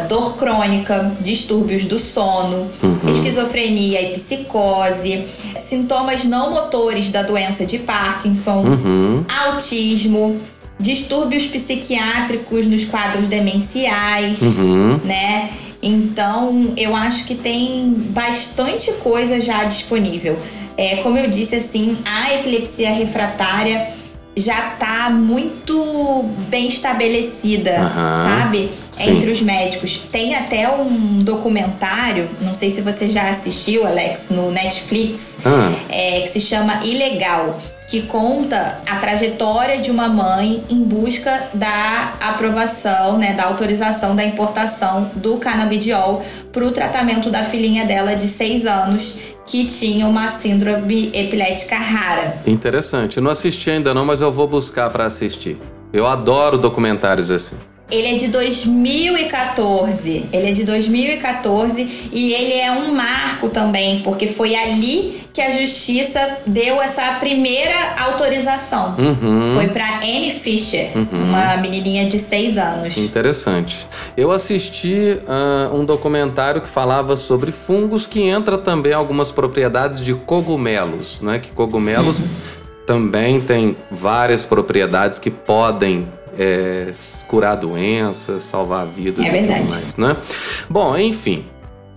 dor 0.07 0.37
crônica, 0.37 1.11
distúrbios 1.21 1.85
do 1.85 1.97
sono, 1.97 2.69
uhum. 2.81 3.09
esquizofrenia 3.09 4.01
e 4.01 4.13
psicose, 4.13 5.25
sintomas 5.67 6.23
não 6.23 6.51
motores 6.51 7.09
da 7.09 7.21
doença 7.23 7.65
de 7.65 7.79
Parkinson, 7.79 8.63
uhum. 8.63 9.25
autismo, 9.45 10.39
distúrbios 10.79 11.47
psiquiátricos 11.47 12.67
nos 12.67 12.85
quadros 12.85 13.27
demenciais, 13.27 14.41
uhum. 14.57 14.99
né? 15.03 15.49
Então, 15.81 16.73
eu 16.77 16.95
acho 16.95 17.25
que 17.25 17.35
tem 17.35 17.93
bastante 18.09 18.91
coisa 18.93 19.41
já 19.41 19.65
disponível. 19.65 20.37
É, 20.77 20.97
como 20.97 21.17
eu 21.17 21.29
disse, 21.29 21.55
assim, 21.55 21.97
a 22.05 22.33
epilepsia 22.33 22.91
refratária 22.91 23.89
já 24.35 24.61
tá 24.79 25.09
muito 25.09 26.25
bem 26.49 26.67
estabelecida, 26.67 27.71
uhum, 27.71 28.29
sabe? 28.29 28.71
Sim. 28.91 29.11
Entre 29.11 29.31
os 29.31 29.41
médicos. 29.41 29.97
Tem 30.11 30.35
até 30.35 30.69
um 30.69 31.19
documentário, 31.19 32.29
não 32.41 32.53
sei 32.53 32.69
se 32.71 32.81
você 32.81 33.09
já 33.09 33.29
assistiu, 33.29 33.85
Alex, 33.85 34.25
no 34.29 34.51
Netflix, 34.51 35.35
uhum. 35.45 35.75
é, 35.89 36.21
que 36.21 36.29
se 36.29 36.41
chama 36.41 36.83
Ilegal. 36.83 37.59
Que 37.93 38.01
conta 38.01 38.79
a 38.89 38.95
trajetória 38.95 39.77
de 39.77 39.91
uma 39.91 40.07
mãe 40.07 40.63
em 40.67 40.81
busca 40.81 41.49
da 41.53 42.15
aprovação, 42.19 43.19
né, 43.19 43.33
da 43.33 43.43
autorização 43.43 44.15
da 44.15 44.25
importação 44.25 45.11
do 45.13 45.37
canabidiol 45.37 46.25
para 46.51 46.65
o 46.65 46.71
tratamento 46.71 47.29
da 47.29 47.43
filhinha 47.43 47.85
dela 47.85 48.15
de 48.15 48.27
6 48.27 48.65
anos 48.65 49.15
que 49.45 49.65
tinha 49.65 50.07
uma 50.07 50.27
síndrome 50.27 51.11
epilética 51.13 51.77
rara. 51.77 52.35
Interessante. 52.47 53.17
Eu 53.17 53.23
não 53.23 53.29
assisti 53.29 53.69
ainda 53.69 53.93
não, 53.93 54.05
mas 54.05 54.21
eu 54.21 54.31
vou 54.31 54.47
buscar 54.47 54.89
para 54.89 55.05
assistir. 55.05 55.61
Eu 55.93 56.07
adoro 56.07 56.57
documentários 56.57 57.29
assim. 57.29 57.57
Ele 57.93 58.07
é 58.07 58.15
de 58.15 58.27
2014. 58.27 60.25
Ele 60.33 60.49
é 60.49 60.51
de 60.51 60.63
2014 60.63 62.09
e 62.11 62.33
ele 62.33 62.53
é 62.53 62.71
um 62.71 62.95
marco 62.95 63.49
também, 63.49 63.99
porque 63.99 64.25
foi 64.25 64.55
ali 64.55 65.21
que 65.31 65.39
a 65.39 65.51
justiça 65.51 66.37
deu 66.45 66.81
essa 66.81 67.17
primeira 67.19 67.95
autorização. 67.99 68.95
Uhum. 68.97 69.53
Foi 69.55 69.67
para 69.67 69.97
Anne 69.97 70.31
Fisher, 70.31 70.89
uma 71.11 71.57
menininha 71.57 72.07
de 72.07 72.17
6 72.17 72.57
anos. 72.57 72.97
Interessante. 72.97 73.87
Eu 74.17 74.31
assisti 74.31 75.19
uh, 75.27 75.75
um 75.75 75.85
documentário 75.85 76.61
que 76.61 76.69
falava 76.69 77.15
sobre 77.15 77.51
fungos 77.51 78.07
que 78.07 78.21
entra 78.21 78.57
também 78.57 78.93
algumas 78.93 79.31
propriedades 79.31 79.99
de 79.99 80.15
cogumelos, 80.15 81.19
né? 81.21 81.37
Que 81.37 81.51
cogumelos 81.51 82.21
também 82.87 83.39
tem 83.39 83.75
várias 83.91 84.45
propriedades 84.45 85.19
que 85.19 85.29
podem 85.29 86.07
é, 86.37 86.91
curar 87.27 87.55
doenças, 87.55 88.43
salvar 88.43 88.85
vidas 88.87 89.25
É 89.25 89.29
e 89.29 89.31
verdade. 89.31 89.61
tudo 89.61 89.71
mais, 89.71 89.97
né? 89.97 90.17
Bom, 90.69 90.97
enfim. 90.97 91.45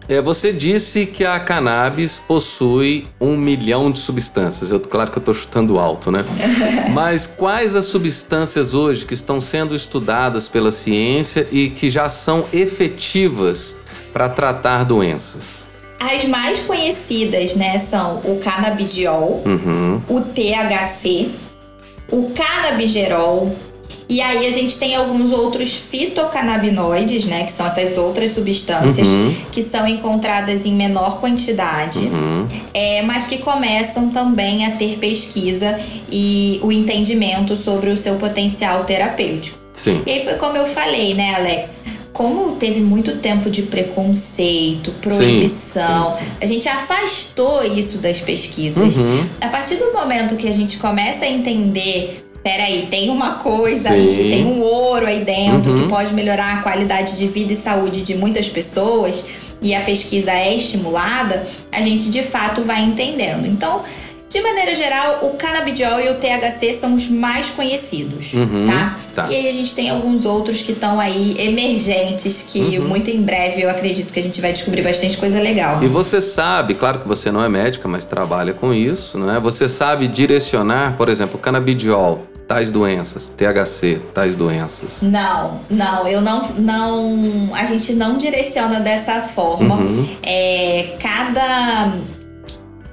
É, 0.08 0.20
você 0.20 0.52
disse 0.52 1.04
que 1.04 1.24
a 1.24 1.40
cannabis 1.40 2.16
possui 2.28 3.08
um 3.20 3.36
milhão 3.36 3.90
de 3.90 3.98
substâncias. 3.98 4.70
Eu, 4.70 4.78
claro 4.78 5.10
que 5.10 5.18
eu 5.18 5.20
estou 5.20 5.34
chutando 5.34 5.80
alto, 5.80 6.12
né? 6.12 6.24
Mas 6.94 7.26
quais 7.26 7.74
as 7.74 7.86
substâncias 7.86 8.72
hoje 8.72 9.04
que 9.04 9.14
estão 9.14 9.40
sendo 9.40 9.74
estudadas 9.74 10.46
pela 10.46 10.70
ciência 10.70 11.48
e 11.50 11.70
que 11.70 11.90
já 11.90 12.08
são 12.08 12.44
efetivas 12.52 13.76
para 14.12 14.28
tratar 14.28 14.84
doenças? 14.84 15.66
As 15.98 16.24
mais 16.26 16.60
conhecidas, 16.60 17.56
né, 17.56 17.80
são 17.80 18.18
o 18.18 18.38
canabidiol, 18.44 19.42
Uhum. 19.44 20.00
o 20.08 20.20
THC, 20.20 21.30
o 22.12 22.30
canabigerol. 22.30 23.56
E 24.08 24.20
aí 24.20 24.46
a 24.46 24.50
gente 24.52 24.78
tem 24.78 24.94
alguns 24.94 25.32
outros 25.32 25.75
fitocannabinoides, 25.75 27.25
né, 27.25 27.44
que 27.44 27.52
são 27.52 27.66
essas 27.66 27.96
outras 27.98 28.32
substâncias 28.32 29.06
Uhum. 29.08 29.34
que 29.50 29.62
são 29.62 29.86
encontradas 29.86 30.64
em 30.64 30.72
menor 30.72 31.18
quantidade, 31.20 31.98
Uhum. 31.98 32.46
é, 32.72 33.02
mas 33.02 33.26
que 33.26 33.38
começam 33.38 34.10
também 34.10 34.64
a 34.64 34.70
ter 34.72 34.98
pesquisa 34.98 35.80
e 36.10 36.60
o 36.62 36.70
entendimento 36.70 37.56
sobre 37.56 37.90
o 37.90 37.96
seu 37.96 38.14
potencial 38.16 38.84
terapêutico. 38.84 39.58
Sim. 39.72 40.02
E 40.06 40.10
aí 40.10 40.25
foi 40.25 40.34
como 40.34 40.56
eu 40.56 40.66
falei, 40.66 41.14
né, 41.14 41.34
Alex? 41.34 41.70
Como 42.12 42.56
teve 42.56 42.80
muito 42.80 43.16
tempo 43.16 43.50
de 43.50 43.60
preconceito, 43.62 44.90
proibição, 45.02 46.10
sim, 46.10 46.16
sim. 46.25 46.30
a 46.40 46.46
gente 46.46 46.66
afastou 46.66 47.62
isso 47.62 47.98
das 47.98 48.18
pesquisas. 48.18 48.96
Uhum. 48.96 49.26
A 49.38 49.48
partir 49.48 49.75
do 49.76 49.92
momento 49.92 50.34
que 50.36 50.48
a 50.48 50.52
gente 50.52 50.78
começa 50.78 51.26
a 51.26 51.28
entender, 51.28 52.25
peraí, 52.46 52.86
tem 52.88 53.10
uma 53.10 53.32
coisa 53.38 53.88
Sim. 53.88 53.94
aí, 53.94 54.30
tem 54.30 54.44
um 54.46 54.60
ouro 54.60 55.04
aí 55.04 55.24
dentro 55.24 55.72
Uhum. 55.72 55.82
que 55.82 55.88
pode 55.88 56.14
melhorar 56.14 56.58
a 56.58 56.62
qualidade 56.62 57.16
de 57.18 57.26
vida 57.26 57.52
e 57.52 57.56
saúde 57.56 58.02
de 58.02 58.14
muitas 58.14 58.48
pessoas, 58.48 59.24
e 59.60 59.74
a 59.74 59.80
pesquisa 59.80 60.30
é 60.30 60.54
estimulada, 60.54 61.44
a 61.72 61.80
gente 61.82 62.08
de 62.08 62.22
fato 62.22 62.62
vai 62.62 62.84
entendendo. 62.84 63.44
Então, 63.48 63.80
de 64.28 64.40
maneira 64.40 64.74
geral, 64.76 65.20
o 65.22 65.30
canabidiol 65.30 65.98
e 66.00 66.08
o 66.08 66.14
THC 66.14 66.74
são 66.74 66.94
os 66.94 67.08
mais 67.08 67.48
conhecidos, 67.48 68.32
Uhum, 68.34 68.66
tá? 68.66 68.96
tá. 69.14 69.26
E 69.28 69.34
aí 69.34 69.48
a 69.48 69.52
gente 69.52 69.74
tem 69.74 69.88
alguns 69.90 70.24
outros 70.24 70.62
que 70.62 70.70
estão 70.72 71.00
aí 71.00 71.34
emergentes, 71.38 72.44
que 72.48 72.78
Uhum. 72.78 72.86
muito 72.88 73.10
em 73.10 73.22
breve 73.22 73.62
eu 73.62 73.70
acredito 73.70 74.12
que 74.12 74.20
a 74.20 74.22
gente 74.22 74.40
vai 74.40 74.52
descobrir 74.52 74.82
bastante 74.82 75.16
coisa 75.16 75.40
legal. 75.40 75.82
E 75.82 75.88
você 75.88 76.21
sabe, 76.21 76.75
claro 76.75 77.00
que 77.00 77.08
você 77.08 77.30
não 77.32 77.42
é 77.42 77.49
médica, 77.49 77.88
mas 77.88 78.06
trabalha 78.06 78.52
com 78.52 78.73
isso, 78.73 79.18
não 79.18 79.34
é? 79.34 79.40
Você 79.40 79.68
sabe 79.68 80.06
direcionar, 80.06 80.97
por 80.97 81.08
exemplo, 81.08 81.38
canabidiol, 81.38 82.23
tais 82.47 82.71
doenças, 82.71 83.28
THC, 83.30 84.00
tais 84.15 84.35
doenças. 84.35 85.02
Não, 85.02 85.61
não, 85.69 86.06
eu 86.06 86.21
não, 86.21 86.49
não, 86.52 87.50
a 87.54 87.65
gente 87.65 87.93
não 87.95 88.17
direciona 88.19 88.80
dessa 88.80 89.23
forma. 89.23 89.75
Uhum. 89.75 90.09
É, 90.23 90.95
cada 91.00 91.93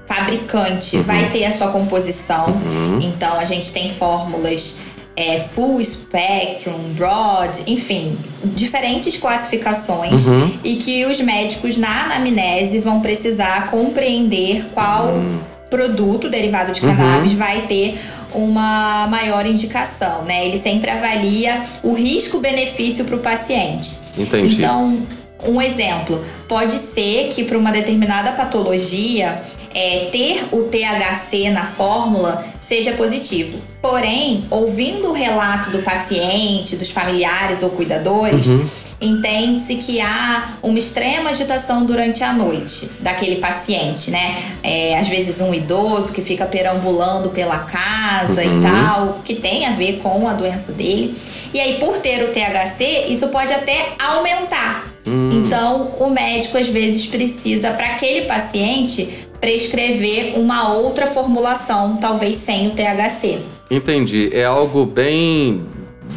fabricante 0.05 0.97
vai 0.97 1.29
ter 1.29 1.45
a 1.45 1.51
sua 1.51 1.67
composição. 1.69 2.47
Uhum. 2.47 2.99
Então 3.01 3.39
a 3.39 3.45
gente 3.45 3.71
tem 3.71 3.89
fórmulas 3.93 4.77
é, 5.15 5.39
full 5.39 5.83
spectrum, 5.83 6.93
broad, 6.95 7.63
enfim, 7.67 8.17
diferentes 8.43 9.17
classificações 9.17 10.27
Uhum. 10.27 10.51
e 10.63 10.75
que 10.77 11.05
os 11.05 11.19
médicos 11.21 11.77
na 11.77 12.05
anamnese 12.05 12.79
vão 12.79 12.99
precisar 12.99 13.69
compreender 13.69 14.65
qual 14.73 15.05
Uhum. 15.07 15.39
produto 15.69 16.29
derivado 16.29 16.71
de 16.71 16.81
cannabis 16.81 17.33
vai 17.33 17.61
ter 17.61 17.99
uma 18.33 19.07
maior 19.07 19.45
indicação, 19.45 20.23
né? 20.23 20.45
Ele 20.47 20.57
sempre 20.57 20.89
avalia 20.89 21.63
o 21.83 21.93
risco-benefício 21.93 23.05
para 23.05 23.15
o 23.15 23.19
paciente. 23.19 23.97
Entendi. 24.17 24.55
Então, 24.57 25.01
um 25.45 25.61
exemplo, 25.61 26.23
pode 26.47 26.73
ser 26.73 27.29
que 27.29 27.43
para 27.43 27.57
uma 27.57 27.71
determinada 27.71 28.31
patologia, 28.31 29.41
é, 29.73 30.09
ter 30.11 30.45
o 30.51 30.63
THC 30.63 31.49
na 31.49 31.65
fórmula 31.65 32.45
seja 32.61 32.93
positivo. 32.93 33.59
Porém, 33.81 34.45
ouvindo 34.49 35.09
o 35.09 35.13
relato 35.13 35.69
do 35.71 35.79
paciente, 35.79 36.75
dos 36.75 36.91
familiares 36.91 37.61
ou 37.61 37.69
cuidadores, 37.69 38.47
Uhum. 38.47 38.69
Entende-se 39.03 39.75
que 39.75 39.99
há 40.01 40.55
uma 40.63 40.77
extrema 40.77 41.29
agitação 41.29 41.85
durante 41.85 42.23
a 42.23 42.33
noite 42.33 42.89
daquele 42.99 43.37
paciente, 43.37 44.09
né? 44.11 44.35
É, 44.63 44.97
às 44.97 45.07
vezes 45.07 45.41
um 45.41 45.53
idoso 45.53 46.11
que 46.13 46.21
fica 46.21 46.45
perambulando 46.45 47.29
pela 47.29 47.59
casa 47.59 48.41
Uhum. 48.43 48.59
e 48.59 48.61
tal, 48.63 49.21
que 49.25 49.35
tem 49.35 49.65
a 49.65 49.71
ver 49.71 49.99
com 50.01 50.27
a 50.27 50.33
doença 50.33 50.71
dele. 50.71 51.15
E 51.53 51.59
aí, 51.59 51.77
por 51.79 51.97
ter 51.97 52.23
o 52.23 52.31
THC, 52.31 53.05
isso 53.09 53.27
pode 53.27 53.53
até 53.53 53.89
aumentar. 53.99 54.87
Hum. 55.05 55.43
Então, 55.45 55.91
o 55.99 56.09
médico 56.09 56.57
às 56.57 56.67
vezes 56.67 57.05
precisa, 57.05 57.71
para 57.71 57.87
aquele 57.87 58.21
paciente, 58.25 59.07
prescrever 59.39 60.39
uma 60.39 60.73
outra 60.73 61.05
formulação, 61.05 61.97
talvez 61.97 62.37
sem 62.37 62.67
o 62.67 62.71
THC. 62.71 63.39
Entendi. 63.69 64.29
É 64.33 64.45
algo 64.45 64.85
bem, 64.85 65.63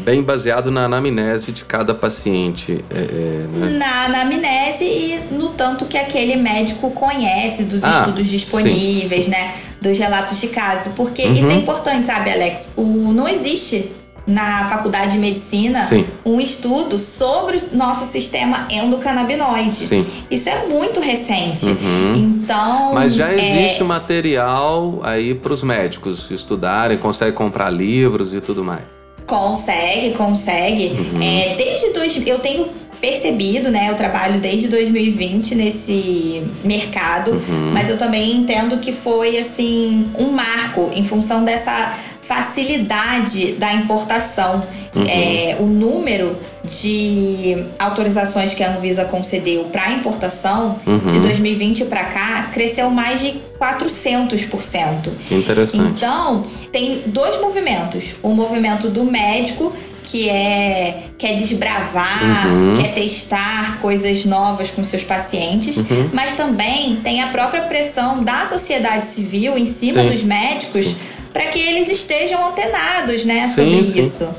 bem 0.05 0.23
baseado 0.23 0.71
na 0.71 0.85
anamnese 0.85 1.53
de 1.53 1.65
cada 1.65 1.95
paciente. 1.95 2.85
É, 2.91 2.99
é, 2.99 3.47
né? 3.59 3.79
Na 3.79 4.05
anamnese 4.07 4.85
e 4.85 5.21
no 5.33 5.51
tanto 5.51 5.85
que 5.87 5.97
aquele 5.99 6.37
médico 6.37 6.91
conhece 6.91 7.65
dos 7.65 7.83
Ah, 7.83 8.01
estudos 8.01 8.29
disponíveis, 8.29 9.09
sim, 9.09 9.23
sim. 9.25 9.31
né? 9.31 9.55
Dos 9.81 9.99
relatos 9.99 10.41
de 10.41 10.49
caso. 10.49 10.91
Porque 10.91 11.23
Uhum. 11.23 11.33
isso 11.33 11.47
é 11.51 11.55
importante, 11.55 12.07
sabe, 12.07 12.31
Alex? 12.31 12.71
O, 12.77 12.83
não 13.13 13.29
existe 13.29 13.91
na 14.27 14.69
faculdade 14.69 15.13
de 15.13 15.19
medicina 15.19 15.79
Sim. 15.83 16.05
um 16.25 16.41
estudo 16.41 16.99
sobre 16.99 17.57
o 17.59 17.77
nosso 17.77 18.07
sistema 18.11 18.67
endocannabinoide. 18.69 19.77
Sim. 19.77 20.05
Isso 20.29 20.49
é 20.49 20.67
muito 20.67 20.99
recente. 20.99 21.65
Uhum. 21.67 22.15
Então. 22.43 22.93
Mas 22.93 23.15
já 23.15 23.29
é, 23.31 23.35
existe 23.37 23.85
material 23.85 25.01
aí 25.05 25.33
para 25.33 25.53
os 25.53 25.63
médicos 25.63 26.29
estudarem, 26.31 26.99
consegue 26.99 27.37
comprar 27.37 27.71
livros 27.71 28.35
e 28.35 28.41
tudo 28.41 28.65
mais. 28.65 28.83
Consegue, 29.27 30.15
consegue. 30.15 30.89
Uhum. 30.99 31.23
É, 31.23 31.55
desde 31.57 31.93
dois, 31.93 32.27
eu 32.27 32.39
tenho 32.39 32.67
percebido, 33.01 33.71
né? 33.71 33.89
Eu 33.91 33.95
trabalho 33.95 34.41
desde 34.41 34.69
2020 34.69 35.55
nesse 35.55 36.43
mercado, 36.65 37.33
Uhum. 37.33 37.71
mas 37.73 37.89
eu 37.91 37.99
também 37.99 38.37
entendo 38.37 38.79
que 38.79 38.93
foi 38.93 39.39
assim 39.39 40.09
um 40.19 40.31
marco 40.31 40.91
em 40.95 41.05
função 41.05 41.45
dessa 41.45 41.95
facilidade 42.27 43.53
da 43.53 43.73
importação. 43.75 44.63
Uhum. 44.95 45.05
É, 45.07 45.57
o 45.61 45.67
número 45.67 46.37
de 46.65 47.65
autorizações 47.79 48.55
que 48.55 48.63
a 48.65 48.71
Anvisa 48.75 49.05
concedeu 49.05 49.65
para 49.65 49.93
importação 49.93 50.77
Uhum. 50.87 50.99
de 50.99 51.21
2020 51.21 51.85
para 51.85 52.05
cá 52.05 52.49
cresceu 52.53 52.91
mais 52.91 53.21
de 53.21 53.35
400%. 53.59 55.11
Que 55.29 55.35
interessante. 55.35 55.93
Então, 55.97 56.45
tem 56.73 57.03
dois 57.07 57.39
movimentos. 57.41 58.15
O 58.23 58.31
movimento 58.31 58.89
do 58.89 59.05
médico, 59.05 59.73
que 60.05 60.29
é 60.29 61.03
quer 61.19 61.35
desbravar, 61.37 62.47
Uhum. 62.47 62.75
quer 62.77 62.93
testar 62.95 63.79
coisas 63.81 64.25
novas 64.25 64.71
com 64.71 64.85
seus 64.85 65.03
pacientes, 65.03 65.79
Uhum. 65.79 66.11
mas 66.13 66.35
também 66.35 66.97
tem 67.03 67.23
a 67.23 67.29
própria 67.29 67.63
pressão 67.63 68.23
da 68.23 68.45
sociedade 68.47 69.07
civil 69.09 69.57
em 69.59 69.67
cima 69.67 70.03
Sim. 70.03 70.09
dos 70.11 70.23
médicos 70.23 70.87
Sim. 70.87 70.97
Para 71.37 71.49
que 71.49 71.59
eles 71.59 71.91
estejam 71.91 72.49
antenados, 72.49 73.27
né, 73.27 73.47
Sim, 73.47 73.55
sobre 73.55 73.85
sim. 73.85 74.01
isso. 74.01 74.35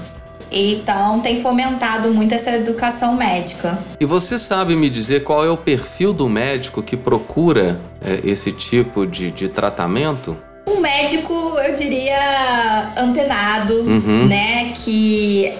Então, 0.49 1.19
tem 1.19 1.39
fomentado 1.39 2.09
muito 2.09 2.33
essa 2.33 2.49
educação 2.55 3.15
médica. 3.15 3.77
E 3.99 4.05
você 4.05 4.39
sabe 4.39 4.75
me 4.75 4.89
dizer 4.89 5.23
qual 5.23 5.45
é 5.45 5.49
o 5.49 5.57
perfil 5.57 6.11
do 6.11 6.27
médico 6.27 6.81
que 6.81 6.97
procura 6.97 7.79
é, 8.03 8.27
esse 8.27 8.51
tipo 8.51 9.05
de, 9.05 9.29
de 9.29 9.47
tratamento? 9.47 10.35
um 10.67 10.81
médico, 10.81 11.33
eu 11.33 11.75
diria, 11.75 12.91
antenado, 12.97 13.75
uhum. 13.75 14.27
né? 14.27 14.73
Que 14.75 15.53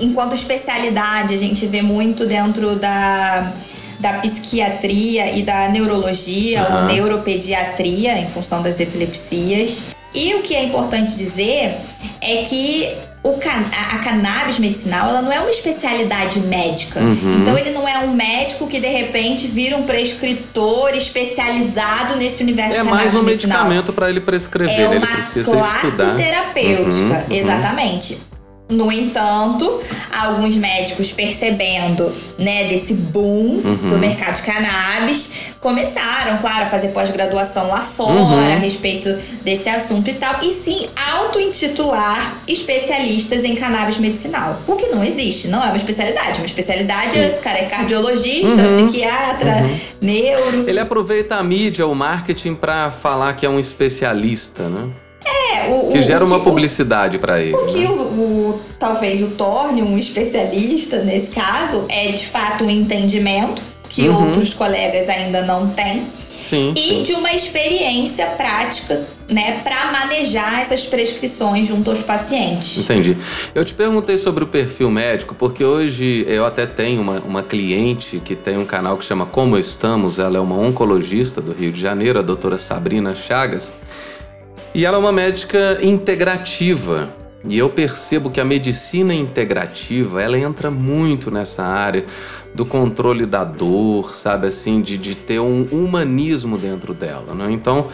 enquanto 0.00 0.34
especialidade 0.34 1.34
a 1.34 1.36
gente 1.36 1.66
vê 1.66 1.82
muito 1.82 2.24
dentro 2.26 2.76
da 2.76 3.52
da 3.98 4.14
psiquiatria 4.14 5.36
e 5.36 5.42
da 5.42 5.68
neurologia 5.68 6.62
uhum. 6.62 6.76
ou 6.76 6.84
neuropediatria 6.86 8.18
em 8.18 8.26
função 8.26 8.62
das 8.62 8.80
epilepsias. 8.80 9.94
E 10.14 10.34
o 10.34 10.42
que 10.42 10.54
é 10.54 10.64
importante 10.64 11.16
dizer 11.16 11.76
é 12.20 12.42
que 12.42 12.94
o 13.22 13.34
can 13.34 13.64
a, 13.72 13.96
a 13.96 13.98
cannabis 13.98 14.58
medicinal 14.58 15.10
ela 15.10 15.20
não 15.20 15.30
é 15.30 15.40
uma 15.40 15.50
especialidade 15.50 16.40
médica. 16.40 17.00
Uhum. 17.00 17.40
Então 17.40 17.58
ele 17.58 17.70
não 17.70 17.86
é 17.86 17.98
um 17.98 18.12
médico 18.14 18.66
que 18.66 18.80
de 18.80 18.88
repente 18.88 19.46
vira 19.46 19.76
um 19.76 19.82
prescritor 19.82 20.94
especializado 20.94 22.16
nesse 22.16 22.42
universo 22.42 22.78
é. 22.78 22.80
É 22.80 22.82
mais 22.82 23.14
um 23.14 23.22
medicinal. 23.22 23.58
medicamento 23.64 23.92
para 23.92 24.08
ele 24.08 24.20
prescrever, 24.20 24.74
é 24.74 24.88
né? 24.88 24.96
ele 24.96 25.06
precisa 25.06 25.52
classe 25.52 25.86
estudar. 25.86 26.16
terapêutica, 26.16 26.98
uhum, 26.98 27.10
uhum. 27.10 27.24
exatamente. 27.30 28.29
No 28.70 28.90
entanto, 28.92 29.80
alguns 30.10 30.56
médicos 30.56 31.12
percebendo, 31.12 32.12
né, 32.38 32.64
desse 32.64 32.94
boom 32.94 33.60
uhum. 33.64 33.90
do 33.90 33.98
mercado 33.98 34.36
de 34.36 34.42
cannabis, 34.42 35.32
começaram, 35.60 36.38
claro, 36.38 36.64
a 36.64 36.66
fazer 36.66 36.88
pós-graduação 36.88 37.68
lá 37.68 37.80
fora 37.80 38.12
uhum. 38.12 38.52
a 38.52 38.56
respeito 38.56 39.18
desse 39.42 39.68
assunto 39.68 40.08
e 40.08 40.14
tal, 40.14 40.36
e 40.42 40.52
sim 40.52 40.86
auto-intitular 41.12 42.36
especialistas 42.48 43.44
em 43.44 43.54
cannabis 43.54 43.98
medicinal. 43.98 44.60
O 44.66 44.76
que 44.76 44.86
não 44.86 45.04
existe, 45.04 45.48
não 45.48 45.62
é 45.62 45.66
uma 45.66 45.76
especialidade. 45.76 46.38
Uma 46.38 46.46
especialidade, 46.46 47.10
sim. 47.10 47.20
esse 47.20 47.40
cara 47.40 47.58
é 47.58 47.66
cardiologista, 47.66 48.62
uhum. 48.62 48.86
psiquiatra, 48.86 49.62
uhum. 49.62 49.80
neuro. 50.00 50.68
Ele 50.68 50.80
aproveita 50.80 51.36
a 51.36 51.42
mídia, 51.42 51.86
o 51.86 51.94
marketing 51.94 52.54
para 52.54 52.90
falar 52.90 53.34
que 53.34 53.44
é 53.44 53.48
um 53.48 53.58
especialista, 53.58 54.68
né? 54.68 54.88
É, 55.30 55.68
o, 55.68 55.92
que 55.92 56.02
gera 56.02 56.24
o, 56.24 56.26
uma 56.26 56.38
o, 56.38 56.42
publicidade 56.42 57.18
para 57.18 57.40
ele. 57.40 57.54
O 57.54 57.66
que 57.66 57.80
né? 57.80 57.88
o, 57.88 58.60
talvez 58.78 59.22
o 59.22 59.28
torne 59.28 59.82
um 59.82 59.96
especialista 59.96 61.02
nesse 61.02 61.28
caso 61.28 61.84
é 61.88 62.08
de 62.08 62.26
fato 62.26 62.64
um 62.64 62.70
entendimento 62.70 63.62
que 63.88 64.08
uhum. 64.08 64.26
outros 64.26 64.54
colegas 64.54 65.08
ainda 65.08 65.42
não 65.42 65.68
têm. 65.70 66.06
Sim, 66.42 66.72
e 66.74 66.80
sim. 66.80 67.02
de 67.02 67.12
uma 67.12 67.32
experiência 67.32 68.26
prática, 68.26 69.06
né, 69.28 69.60
para 69.62 69.92
manejar 69.92 70.62
essas 70.62 70.86
prescrições 70.86 71.68
junto 71.68 71.90
aos 71.90 72.02
pacientes. 72.02 72.78
Entendi. 72.78 73.16
Eu 73.54 73.64
te 73.64 73.74
perguntei 73.74 74.16
sobre 74.16 74.42
o 74.42 74.46
perfil 74.46 74.90
médico, 74.90 75.34
porque 75.34 75.62
hoje 75.62 76.24
eu 76.26 76.44
até 76.44 76.66
tenho 76.66 77.02
uma, 77.02 77.20
uma 77.20 77.42
cliente 77.42 78.20
que 78.24 78.34
tem 78.34 78.56
um 78.56 78.64
canal 78.64 78.96
que 78.96 79.04
chama 79.04 79.26
Como 79.26 79.56
Estamos, 79.56 80.18
ela 80.18 80.38
é 80.38 80.40
uma 80.40 80.56
oncologista 80.56 81.40
do 81.40 81.52
Rio 81.52 81.70
de 81.70 81.80
Janeiro, 81.80 82.18
a 82.18 82.22
doutora 82.22 82.56
Sabrina 82.56 83.14
Chagas. 83.14 83.72
E 84.74 84.84
ela 84.84 84.96
é 84.96 85.00
uma 85.00 85.12
médica 85.12 85.78
integrativa. 85.82 87.08
E 87.48 87.58
eu 87.58 87.70
percebo 87.70 88.30
que 88.30 88.40
a 88.40 88.44
medicina 88.44 89.14
integrativa, 89.14 90.22
ela 90.22 90.38
entra 90.38 90.70
muito 90.70 91.30
nessa 91.30 91.64
área 91.64 92.04
do 92.54 92.66
controle 92.66 93.24
da 93.24 93.44
dor, 93.44 94.14
sabe 94.14 94.48
assim, 94.48 94.82
de, 94.82 94.98
de 94.98 95.14
ter 95.14 95.40
um 95.40 95.62
humanismo 95.70 96.58
dentro 96.58 96.92
dela, 96.92 97.34
né? 97.34 97.50
Então, 97.50 97.88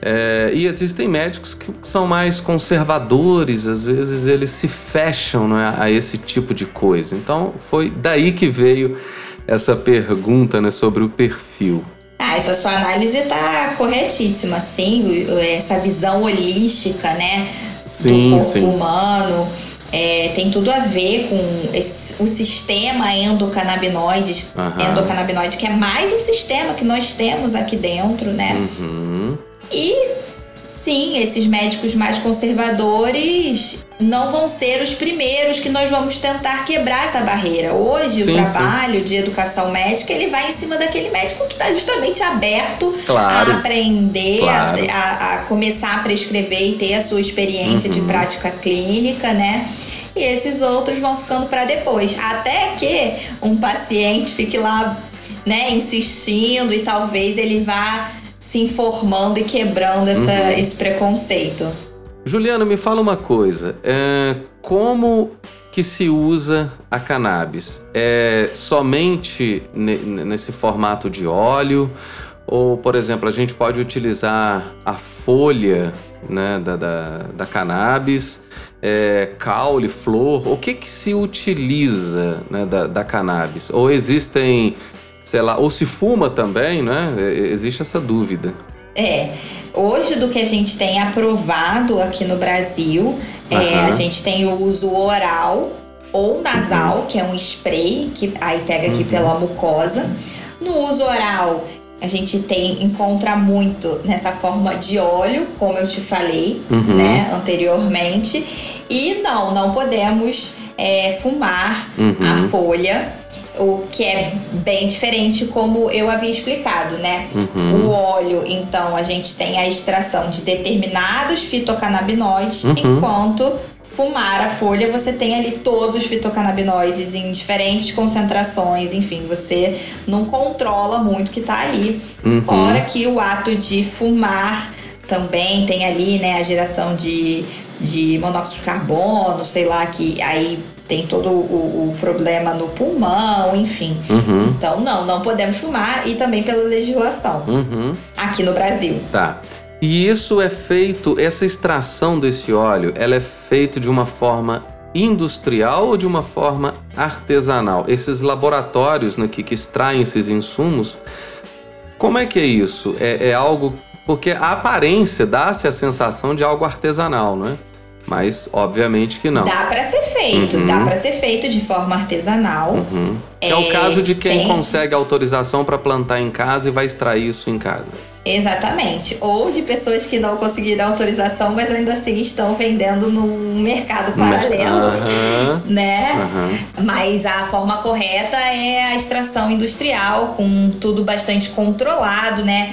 é, 0.00 0.50
e 0.52 0.66
existem 0.66 1.08
médicos 1.08 1.54
que 1.54 1.72
são 1.82 2.06
mais 2.06 2.40
conservadores, 2.40 3.66
às 3.66 3.84
vezes 3.84 4.26
eles 4.26 4.50
se 4.50 4.68
fecham 4.68 5.48
né, 5.48 5.74
a 5.78 5.90
esse 5.90 6.18
tipo 6.18 6.54
de 6.54 6.66
coisa. 6.66 7.16
Então, 7.16 7.54
foi 7.70 7.90
daí 7.90 8.32
que 8.32 8.48
veio 8.48 8.96
essa 9.46 9.74
pergunta 9.74 10.60
né, 10.60 10.70
sobre 10.70 11.02
o 11.02 11.08
perfil. 11.08 11.84
Ah, 12.18 12.36
essa 12.36 12.54
sua 12.54 12.72
análise 12.72 13.22
tá 13.22 13.74
corretíssima, 13.76 14.60
sim. 14.60 15.26
Essa 15.56 15.78
visão 15.78 16.22
holística, 16.22 17.12
né? 17.14 17.48
Sim, 17.86 18.30
do 18.30 18.36
corpo 18.36 18.52
sim. 18.52 18.64
humano. 18.64 19.48
É, 19.92 20.32
tem 20.34 20.50
tudo 20.50 20.70
a 20.70 20.80
ver 20.80 21.28
com 21.28 21.76
esse, 21.76 22.20
o 22.20 22.26
sistema 22.26 23.14
endocannabinoide, 23.14 24.46
Aham. 24.56 24.90
endocannabinoide, 24.90 25.56
que 25.56 25.66
é 25.66 25.70
mais 25.70 26.12
um 26.12 26.20
sistema 26.20 26.74
que 26.74 26.84
nós 26.84 27.12
temos 27.12 27.54
aqui 27.54 27.76
dentro, 27.76 28.30
né? 28.30 28.68
Uhum. 28.80 29.38
E 29.70 29.94
sim, 30.86 31.18
esses 31.20 31.44
médicos 31.46 31.96
mais 31.96 32.16
conservadores 32.18 33.84
não 33.98 34.30
vão 34.30 34.48
ser 34.48 34.80
os 34.82 34.94
primeiros 34.94 35.58
que 35.58 35.68
nós 35.68 35.90
vamos 35.90 36.18
tentar 36.18 36.64
quebrar 36.64 37.06
essa 37.08 37.20
barreira. 37.22 37.72
Hoje, 37.72 38.22
Sim, 38.22 38.30
o 38.30 38.34
trabalho 38.34 39.00
de 39.00 39.16
educação 39.16 39.72
médica, 39.72 40.12
ele 40.12 40.28
vai 40.30 40.52
em 40.52 40.56
cima 40.56 40.76
daquele 40.76 41.10
médico 41.10 41.44
que 41.48 41.54
está 41.54 41.72
justamente 41.72 42.22
aberto 42.22 42.94
Claro. 43.04 43.50
a 43.52 43.56
aprender, 43.56 44.38
Claro. 44.40 44.86
a, 44.88 45.34
a- 45.34 45.38
começar 45.48 45.96
a 45.96 45.98
prescrever 46.04 46.62
e 46.62 46.72
ter 46.74 46.94
a 46.94 47.00
sua 47.00 47.20
experiência 47.20 47.88
de 47.90 48.00
prática 48.02 48.48
clínica, 48.50 49.32
né? 49.32 49.68
E 50.14 50.22
esses 50.22 50.62
outros 50.62 51.00
vão 51.00 51.16
ficando 51.18 51.46
para 51.46 51.64
depois. 51.64 52.16
Até 52.16 52.74
que 52.78 53.14
um 53.42 53.56
paciente 53.56 54.30
fique 54.30 54.56
lá, 54.56 54.96
né, 55.44 55.70
insistindo 55.72 56.72
e 56.72 56.80
talvez 56.80 57.36
ele 57.38 57.60
vá 57.60 58.10
se 58.56 58.60
informando 58.60 59.38
e 59.38 59.44
quebrando 59.44 60.08
essa, 60.08 60.52
esse 60.58 60.74
preconceito. 60.74 61.66
Juliana, 62.24 62.64
me 62.64 62.78
fala 62.78 63.02
uma 63.02 63.16
coisa. 63.16 63.76
é, 63.84 64.36
como 64.62 65.32
que 65.70 65.82
se 65.82 66.08
usa 66.08 66.72
a 66.90 66.98
cannabis? 66.98 67.84
É 67.92 68.48
somente 68.54 69.62
ne- 69.74 69.98
nesse 69.98 70.52
formato 70.52 71.10
de 71.10 71.26
óleo? 71.26 71.90
Ou, 72.46 72.78
por 72.78 72.94
exemplo, 72.94 73.28
a 73.28 73.32
gente 73.32 73.52
pode 73.52 73.78
utilizar 73.78 74.72
a 74.84 74.94
folha 74.94 75.92
né, 76.28 76.58
da, 76.64 76.76
da, 76.76 77.18
da 77.36 77.44
cannabis, 77.44 78.42
é, 78.80 79.32
caule, 79.38 79.88
flor? 79.88 80.48
O 80.48 80.56
que, 80.56 80.72
que 80.72 80.88
se 80.88 81.12
utiliza 81.12 82.38
né, 82.48 82.64
da, 82.64 82.86
da 82.86 83.04
cannabis? 83.04 83.68
Ou 83.70 83.90
existem, 83.90 84.76
sei 85.26 85.42
lá, 85.42 85.58
ou 85.58 85.68
se 85.70 85.84
fuma 85.84 86.30
também, 86.30 86.82
né? 86.82 87.12
É, 87.18 87.22
Existe 87.52 87.82
essa 87.82 88.00
dúvida. 88.00 88.54
É, 88.94 89.30
hoje 89.74 90.14
do 90.14 90.28
que 90.28 90.38
a 90.40 90.46
gente 90.46 90.78
tem 90.78 91.02
aprovado 91.02 92.00
aqui 92.00 92.24
no 92.24 92.36
Brasil, 92.36 93.18
é, 93.50 93.80
a 93.80 93.90
gente 93.90 94.22
tem 94.22 94.46
o 94.46 94.62
uso 94.62 94.88
oral 94.90 95.72
ou 96.12 96.40
nasal, 96.40 97.06
que 97.08 97.18
é 97.18 97.24
um 97.24 97.34
spray, 97.34 98.10
que 98.14 98.32
aí 98.40 98.62
pega 98.66 98.86
aqui 98.86 99.04
pela 99.04 99.34
mucosa. 99.38 100.08
No 100.60 100.88
uso 100.90 101.02
oral, 101.02 101.66
a 102.00 102.06
gente 102.06 102.38
tem 102.40 102.82
encontra 102.84 103.36
muito 103.36 104.00
nessa 104.04 104.30
forma 104.32 104.76
de 104.76 104.98
óleo, 104.98 105.46
como 105.58 105.76
eu 105.78 105.86
te 105.88 106.00
falei, 106.00 106.62
Uhum. 106.70 106.96
né, 106.96 107.30
anteriormente. 107.34 108.46
E 108.88 109.20
não, 109.22 109.52
não 109.52 109.72
podemos 109.72 110.52
é, 110.78 111.18
fumar 111.20 111.90
Uhum. 111.98 112.16
a 112.20 112.48
folha, 112.48 113.12
o 113.58 113.84
que 113.90 114.04
é 114.04 114.32
bem 114.52 114.86
diferente 114.86 115.46
como 115.46 115.90
eu 115.90 116.10
havia 116.10 116.30
explicado, 116.30 116.96
né? 116.98 117.28
Uhum. 117.34 117.86
O 117.86 117.90
óleo, 117.90 118.42
então, 118.46 118.96
a 118.96 119.02
gente 119.02 119.34
tem 119.34 119.58
a 119.58 119.66
extração 119.66 120.28
de 120.30 120.42
determinados 120.42 121.42
fitocannabinoides, 121.44 122.64
Uhum. 122.64 122.74
enquanto 122.76 123.52
fumar 123.82 124.44
a 124.44 124.48
folha 124.48 124.90
você 124.90 125.12
tem 125.12 125.36
ali 125.36 125.52
todos 125.52 125.96
os 125.96 126.04
fitocannabinoides 126.06 127.14
em 127.14 127.30
diferentes 127.30 127.92
concentrações, 127.92 128.92
enfim, 128.92 129.24
você 129.28 129.80
não 130.06 130.24
controla 130.24 130.98
muito 130.98 131.28
o 131.28 131.30
que 131.30 131.40
tá 131.40 131.60
ali. 131.60 132.00
Uhum. 132.24 132.42
Fora 132.42 132.80
que 132.80 133.06
o 133.06 133.20
ato 133.20 133.54
de 133.54 133.84
fumar 133.84 134.72
também 135.06 135.66
tem 135.66 135.84
ali, 135.84 136.18
né, 136.18 136.34
a 136.38 136.42
geração 136.42 136.96
de, 136.96 137.44
de 137.80 138.18
monóxido 138.18 138.56
de 138.56 138.62
carbono, 138.62 139.46
sei 139.46 139.64
lá, 139.64 139.86
que 139.86 140.20
aí 140.20 140.58
tem 140.86 141.06
todo 141.06 141.28
o, 141.28 141.90
o 141.90 141.96
problema 142.00 142.54
no 142.54 142.68
pulmão, 142.68 143.54
enfim. 143.56 143.96
Uhum. 144.08 144.54
Então, 144.56 144.80
não, 144.80 145.04
não 145.04 145.20
podemos 145.20 145.58
fumar 145.58 146.06
e 146.06 146.14
também 146.14 146.42
pela 146.42 146.62
legislação 146.62 147.42
Uhum. 147.46 147.94
aqui 148.16 148.42
no 148.42 148.52
Brasil. 148.52 149.00
Tá. 149.10 149.40
E 149.80 150.08
isso 150.08 150.40
é 150.40 150.48
feito, 150.48 151.16
essa 151.18 151.44
extração 151.44 152.18
desse 152.18 152.52
óleo, 152.52 152.92
ela 152.96 153.14
é 153.14 153.20
feita 153.20 153.78
de 153.78 153.90
uma 153.90 154.06
forma 154.06 154.64
industrial 154.94 155.88
ou 155.88 155.96
de 155.96 156.06
uma 156.06 156.22
forma 156.22 156.74
artesanal? 156.96 157.84
Esses 157.86 158.20
laboratórios 158.20 159.16
né, 159.16 159.28
que, 159.28 159.42
que 159.42 159.54
extraem 159.54 160.00
esses 160.00 160.28
insumos, 160.28 160.96
como 161.98 162.18
é 162.18 162.26
que 162.26 162.38
é 162.38 162.44
isso? 162.46 162.94
É, 162.98 163.28
é 163.28 163.34
algo. 163.34 163.78
Porque 164.04 164.30
a 164.30 164.52
aparência 164.52 165.26
dá-se 165.26 165.66
a 165.66 165.72
sensação 165.72 166.34
de 166.34 166.44
algo 166.44 166.64
artesanal, 166.64 167.34
não 167.34 167.48
é? 167.48 167.56
Mas 168.06 168.48
obviamente 168.52 169.18
que 169.18 169.30
não. 169.30 169.44
Dá 169.44 169.64
pra 169.68 169.82
ser 169.82 170.02
feito, 170.02 170.56
Uhum. 170.56 170.66
dá 170.66 170.80
pra 170.84 171.00
ser 171.00 171.12
feito 171.12 171.48
de 171.48 171.60
forma 171.60 171.96
artesanal. 171.96 172.72
Uhum. 172.74 173.16
Que 173.40 173.48
é, 173.48 173.54
o 173.56 173.62
É, 173.62 173.70
caso 173.72 174.00
de 174.02 174.14
quem 174.14 174.38
tem- 174.40 174.48
consegue 174.48 174.94
autorização 174.94 175.64
para 175.64 175.76
plantar 175.76 176.20
em 176.20 176.30
casa 176.30 176.68
e 176.68 176.70
vai 176.70 176.84
extrair 176.86 177.26
isso 177.28 177.50
em 177.50 177.58
casa. 177.58 177.86
Exatamente. 178.24 179.16
Ou 179.20 179.50
de 179.52 179.62
pessoas 179.62 180.04
que 180.06 180.18
não 180.18 180.36
conseguiram 180.36 180.86
autorização, 180.86 181.52
mas 181.54 181.70
ainda 181.70 181.92
assim 181.92 182.16
estão 182.16 182.54
vendendo 182.56 183.08
num 183.08 183.60
mercado 183.62 184.12
paralelo. 184.18 184.76
Aham. 184.78 185.62
Né? 185.66 186.12
Aham. 186.12 186.58
Mas 186.84 187.24
a 187.24 187.44
forma 187.44 187.76
correta 187.78 188.36
é 188.36 188.84
a 188.84 188.94
extração 188.96 189.50
industrial, 189.50 190.34
com 190.36 190.70
tudo 190.80 191.04
bastante 191.04 191.50
controlado, 191.50 192.44
né? 192.44 192.72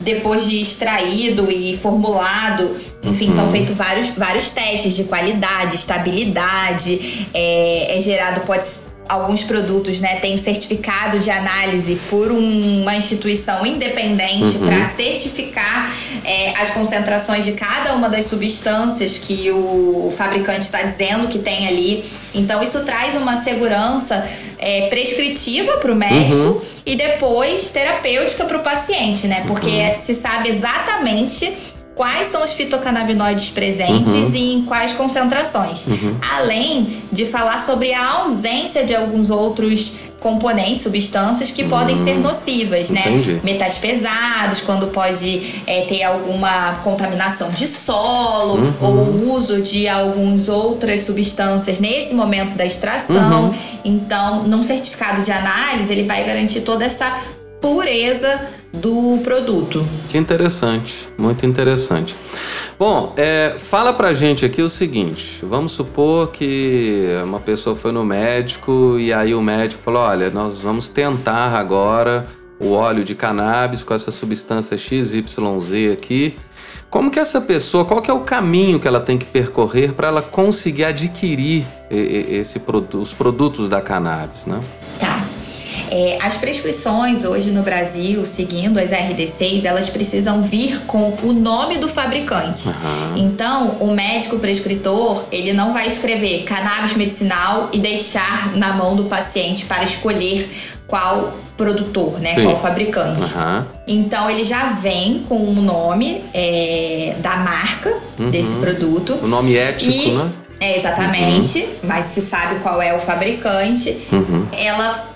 Depois 0.00 0.44
de 0.46 0.60
extraído 0.60 1.50
e 1.50 1.76
formulado, 1.78 2.76
enfim, 3.02 3.28
Uhum. 3.28 3.34
são 3.36 3.50
feitos 3.50 3.76
vários, 3.76 4.10
vários 4.10 4.50
testes 4.50 4.94
de 4.96 5.04
qualidade, 5.04 5.76
estabilidade, 5.76 7.28
é, 7.32 7.96
é 7.96 8.00
gerado, 8.00 8.40
pode 8.42 8.64
alguns 9.06 9.42
produtos, 9.44 10.00
né, 10.00 10.16
têm 10.16 10.34
um 10.34 10.38
certificado 10.38 11.18
de 11.18 11.30
análise 11.30 11.96
por 12.08 12.32
um- 12.32 12.80
uma 12.82 12.96
instituição 12.96 13.66
independente 13.66 14.56
Uhum. 14.56 14.66
para 14.66 14.94
certificar 14.94 15.94
é, 16.24 16.54
as 16.56 16.70
concentrações 16.70 17.44
de 17.44 17.52
cada 17.52 17.92
uma 17.94 18.08
das 18.08 18.24
substâncias 18.24 19.18
que 19.18 19.50
o 19.50 20.10
fabricante 20.16 20.60
está 20.60 20.80
dizendo 20.82 21.28
que 21.28 21.38
tem 21.38 21.68
ali. 21.68 22.02
Então 22.34 22.62
isso 22.62 22.80
traz 22.80 23.14
uma 23.16 23.42
segurança 23.42 24.26
é, 24.58 24.88
prescritiva 24.88 25.76
para 25.78 25.92
o 25.92 25.94
médico 25.94 26.36
Uhum. 26.36 26.60
e 26.86 26.96
depois 26.96 27.70
terapêutica 27.70 28.44
para 28.44 28.56
o 28.56 28.60
paciente, 28.60 29.26
né? 29.26 29.44
Porque 29.46 29.68
Uhum. 29.70 30.02
se 30.02 30.14
sabe 30.14 30.48
exatamente 30.48 31.52
quais 31.94 32.26
são 32.28 32.42
os 32.42 32.52
fitocannabinoides 32.52 33.50
presentes 33.50 34.12
Uhum. 34.12 34.34
e 34.34 34.54
em 34.54 34.62
quais 34.64 34.92
concentrações. 34.92 35.84
Além 36.32 36.88
de 37.12 37.24
falar 37.26 37.60
sobre 37.60 37.92
a 37.94 38.04
ausência 38.04 38.84
de 38.84 38.94
alguns 38.94 39.30
outros 39.30 39.92
componentes, 40.24 40.84
substâncias 40.84 41.50
que 41.50 41.64
podem 41.64 42.02
ser 42.02 42.18
nocivas, 42.18 42.88
né? 42.88 43.02
Hum. 43.06 43.16
Entendi. 43.16 43.40
Metais 43.44 43.76
pesados, 43.76 44.62
quando 44.62 44.86
pode 44.86 45.62
é, 45.66 45.82
ter 45.82 46.02
alguma 46.02 46.76
contaminação 46.82 47.50
de 47.50 47.66
solo 47.66 48.54
Uhum. 48.54 48.72
ou 48.80 48.94
o 48.94 49.34
uso 49.34 49.60
de 49.60 49.86
algumas 49.86 50.48
outras 50.48 51.02
substâncias 51.02 51.78
nesse 51.78 52.14
momento 52.14 52.56
da 52.56 52.64
extração. 52.64 53.48
Uhum. 53.48 53.54
Então, 53.84 54.44
num 54.44 54.62
certificado 54.62 55.20
de 55.20 55.30
análise, 55.30 55.92
ele 55.92 56.04
vai 56.04 56.24
garantir 56.24 56.62
toda 56.62 56.84
essa 56.86 57.20
pureza 57.60 58.48
do 58.72 59.18
produto. 59.22 59.86
Que 60.08 60.16
interessante, 60.16 61.06
muito 61.18 61.44
interessante. 61.44 62.16
Bom, 62.78 63.12
é, 63.16 63.54
fala 63.56 63.92
pra 63.92 64.12
gente 64.12 64.44
aqui 64.44 64.60
o 64.60 64.68
seguinte: 64.68 65.38
vamos 65.42 65.72
supor 65.72 66.28
que 66.30 67.06
uma 67.24 67.38
pessoa 67.40 67.76
foi 67.76 67.92
no 67.92 68.04
médico 68.04 68.96
e 68.98 69.12
aí 69.12 69.34
o 69.34 69.40
médico 69.40 69.82
falou: 69.82 70.02
olha, 70.02 70.30
nós 70.30 70.60
vamos 70.60 70.88
tentar 70.88 71.54
agora 71.54 72.26
o 72.58 72.72
óleo 72.72 73.04
de 73.04 73.14
cannabis 73.14 73.82
com 73.82 73.94
essa 73.94 74.10
substância 74.10 74.76
XYZ 74.76 75.92
aqui. 75.92 76.36
Como 76.90 77.10
que 77.10 77.18
essa 77.18 77.40
pessoa, 77.40 77.84
qual 77.84 78.00
que 78.00 78.10
é 78.10 78.14
o 78.14 78.20
caminho 78.20 78.78
que 78.78 78.86
ela 78.86 79.00
tem 79.00 79.18
que 79.18 79.24
percorrer 79.24 79.92
para 79.92 80.06
ela 80.08 80.22
conseguir 80.22 80.84
adquirir 80.84 81.64
esse 81.90 82.60
produ- 82.60 83.00
os 83.00 83.12
produtos 83.12 83.68
da 83.68 83.80
cannabis, 83.80 84.46
né? 84.46 84.60
Tá. 84.98 85.24
É, 85.90 86.18
as 86.20 86.36
prescrições 86.36 87.24
hoje 87.24 87.50
no 87.50 87.62
Brasil, 87.62 88.24
seguindo 88.26 88.78
as 88.78 88.90
RD6, 88.90 89.64
elas 89.64 89.90
precisam 89.90 90.42
vir 90.42 90.80
com 90.86 91.14
o 91.22 91.32
nome 91.32 91.78
do 91.78 91.88
fabricante. 91.88 92.68
Aham. 92.68 93.14
Então, 93.16 93.76
o 93.80 93.92
médico 93.94 94.38
prescritor, 94.38 95.24
ele 95.30 95.52
não 95.52 95.72
vai 95.72 95.86
escrever 95.86 96.44
cannabis 96.44 96.96
medicinal 96.96 97.68
e 97.72 97.78
deixar 97.78 98.56
na 98.56 98.72
mão 98.72 98.96
do 98.96 99.04
paciente 99.04 99.64
para 99.64 99.82
escolher 99.84 100.50
qual 100.86 101.34
produtor, 101.56 102.18
né? 102.20 102.34
Sim. 102.34 102.44
Qual 102.44 102.56
fabricante. 102.58 103.22
Aham. 103.36 103.66
Então, 103.86 104.28
ele 104.28 104.44
já 104.44 104.70
vem 104.70 105.24
com 105.28 105.36
o 105.36 105.54
nome 105.54 106.24
é, 106.34 107.14
da 107.20 107.36
marca 107.36 107.94
desse 108.30 108.54
produto. 108.60 109.18
O 109.22 109.28
nome 109.28 109.56
ético, 109.56 109.92
E- 109.92 110.12
né? 110.12 110.30
É, 110.60 110.78
exatamente, 110.78 111.68
mas 111.82 112.06
se 112.06 112.22
sabe 112.22 112.60
qual 112.60 112.80
é 112.80 112.94
o 112.94 112.98
fabricante. 112.98 113.98
Uhum. 114.10 114.46
Ela 114.52 115.13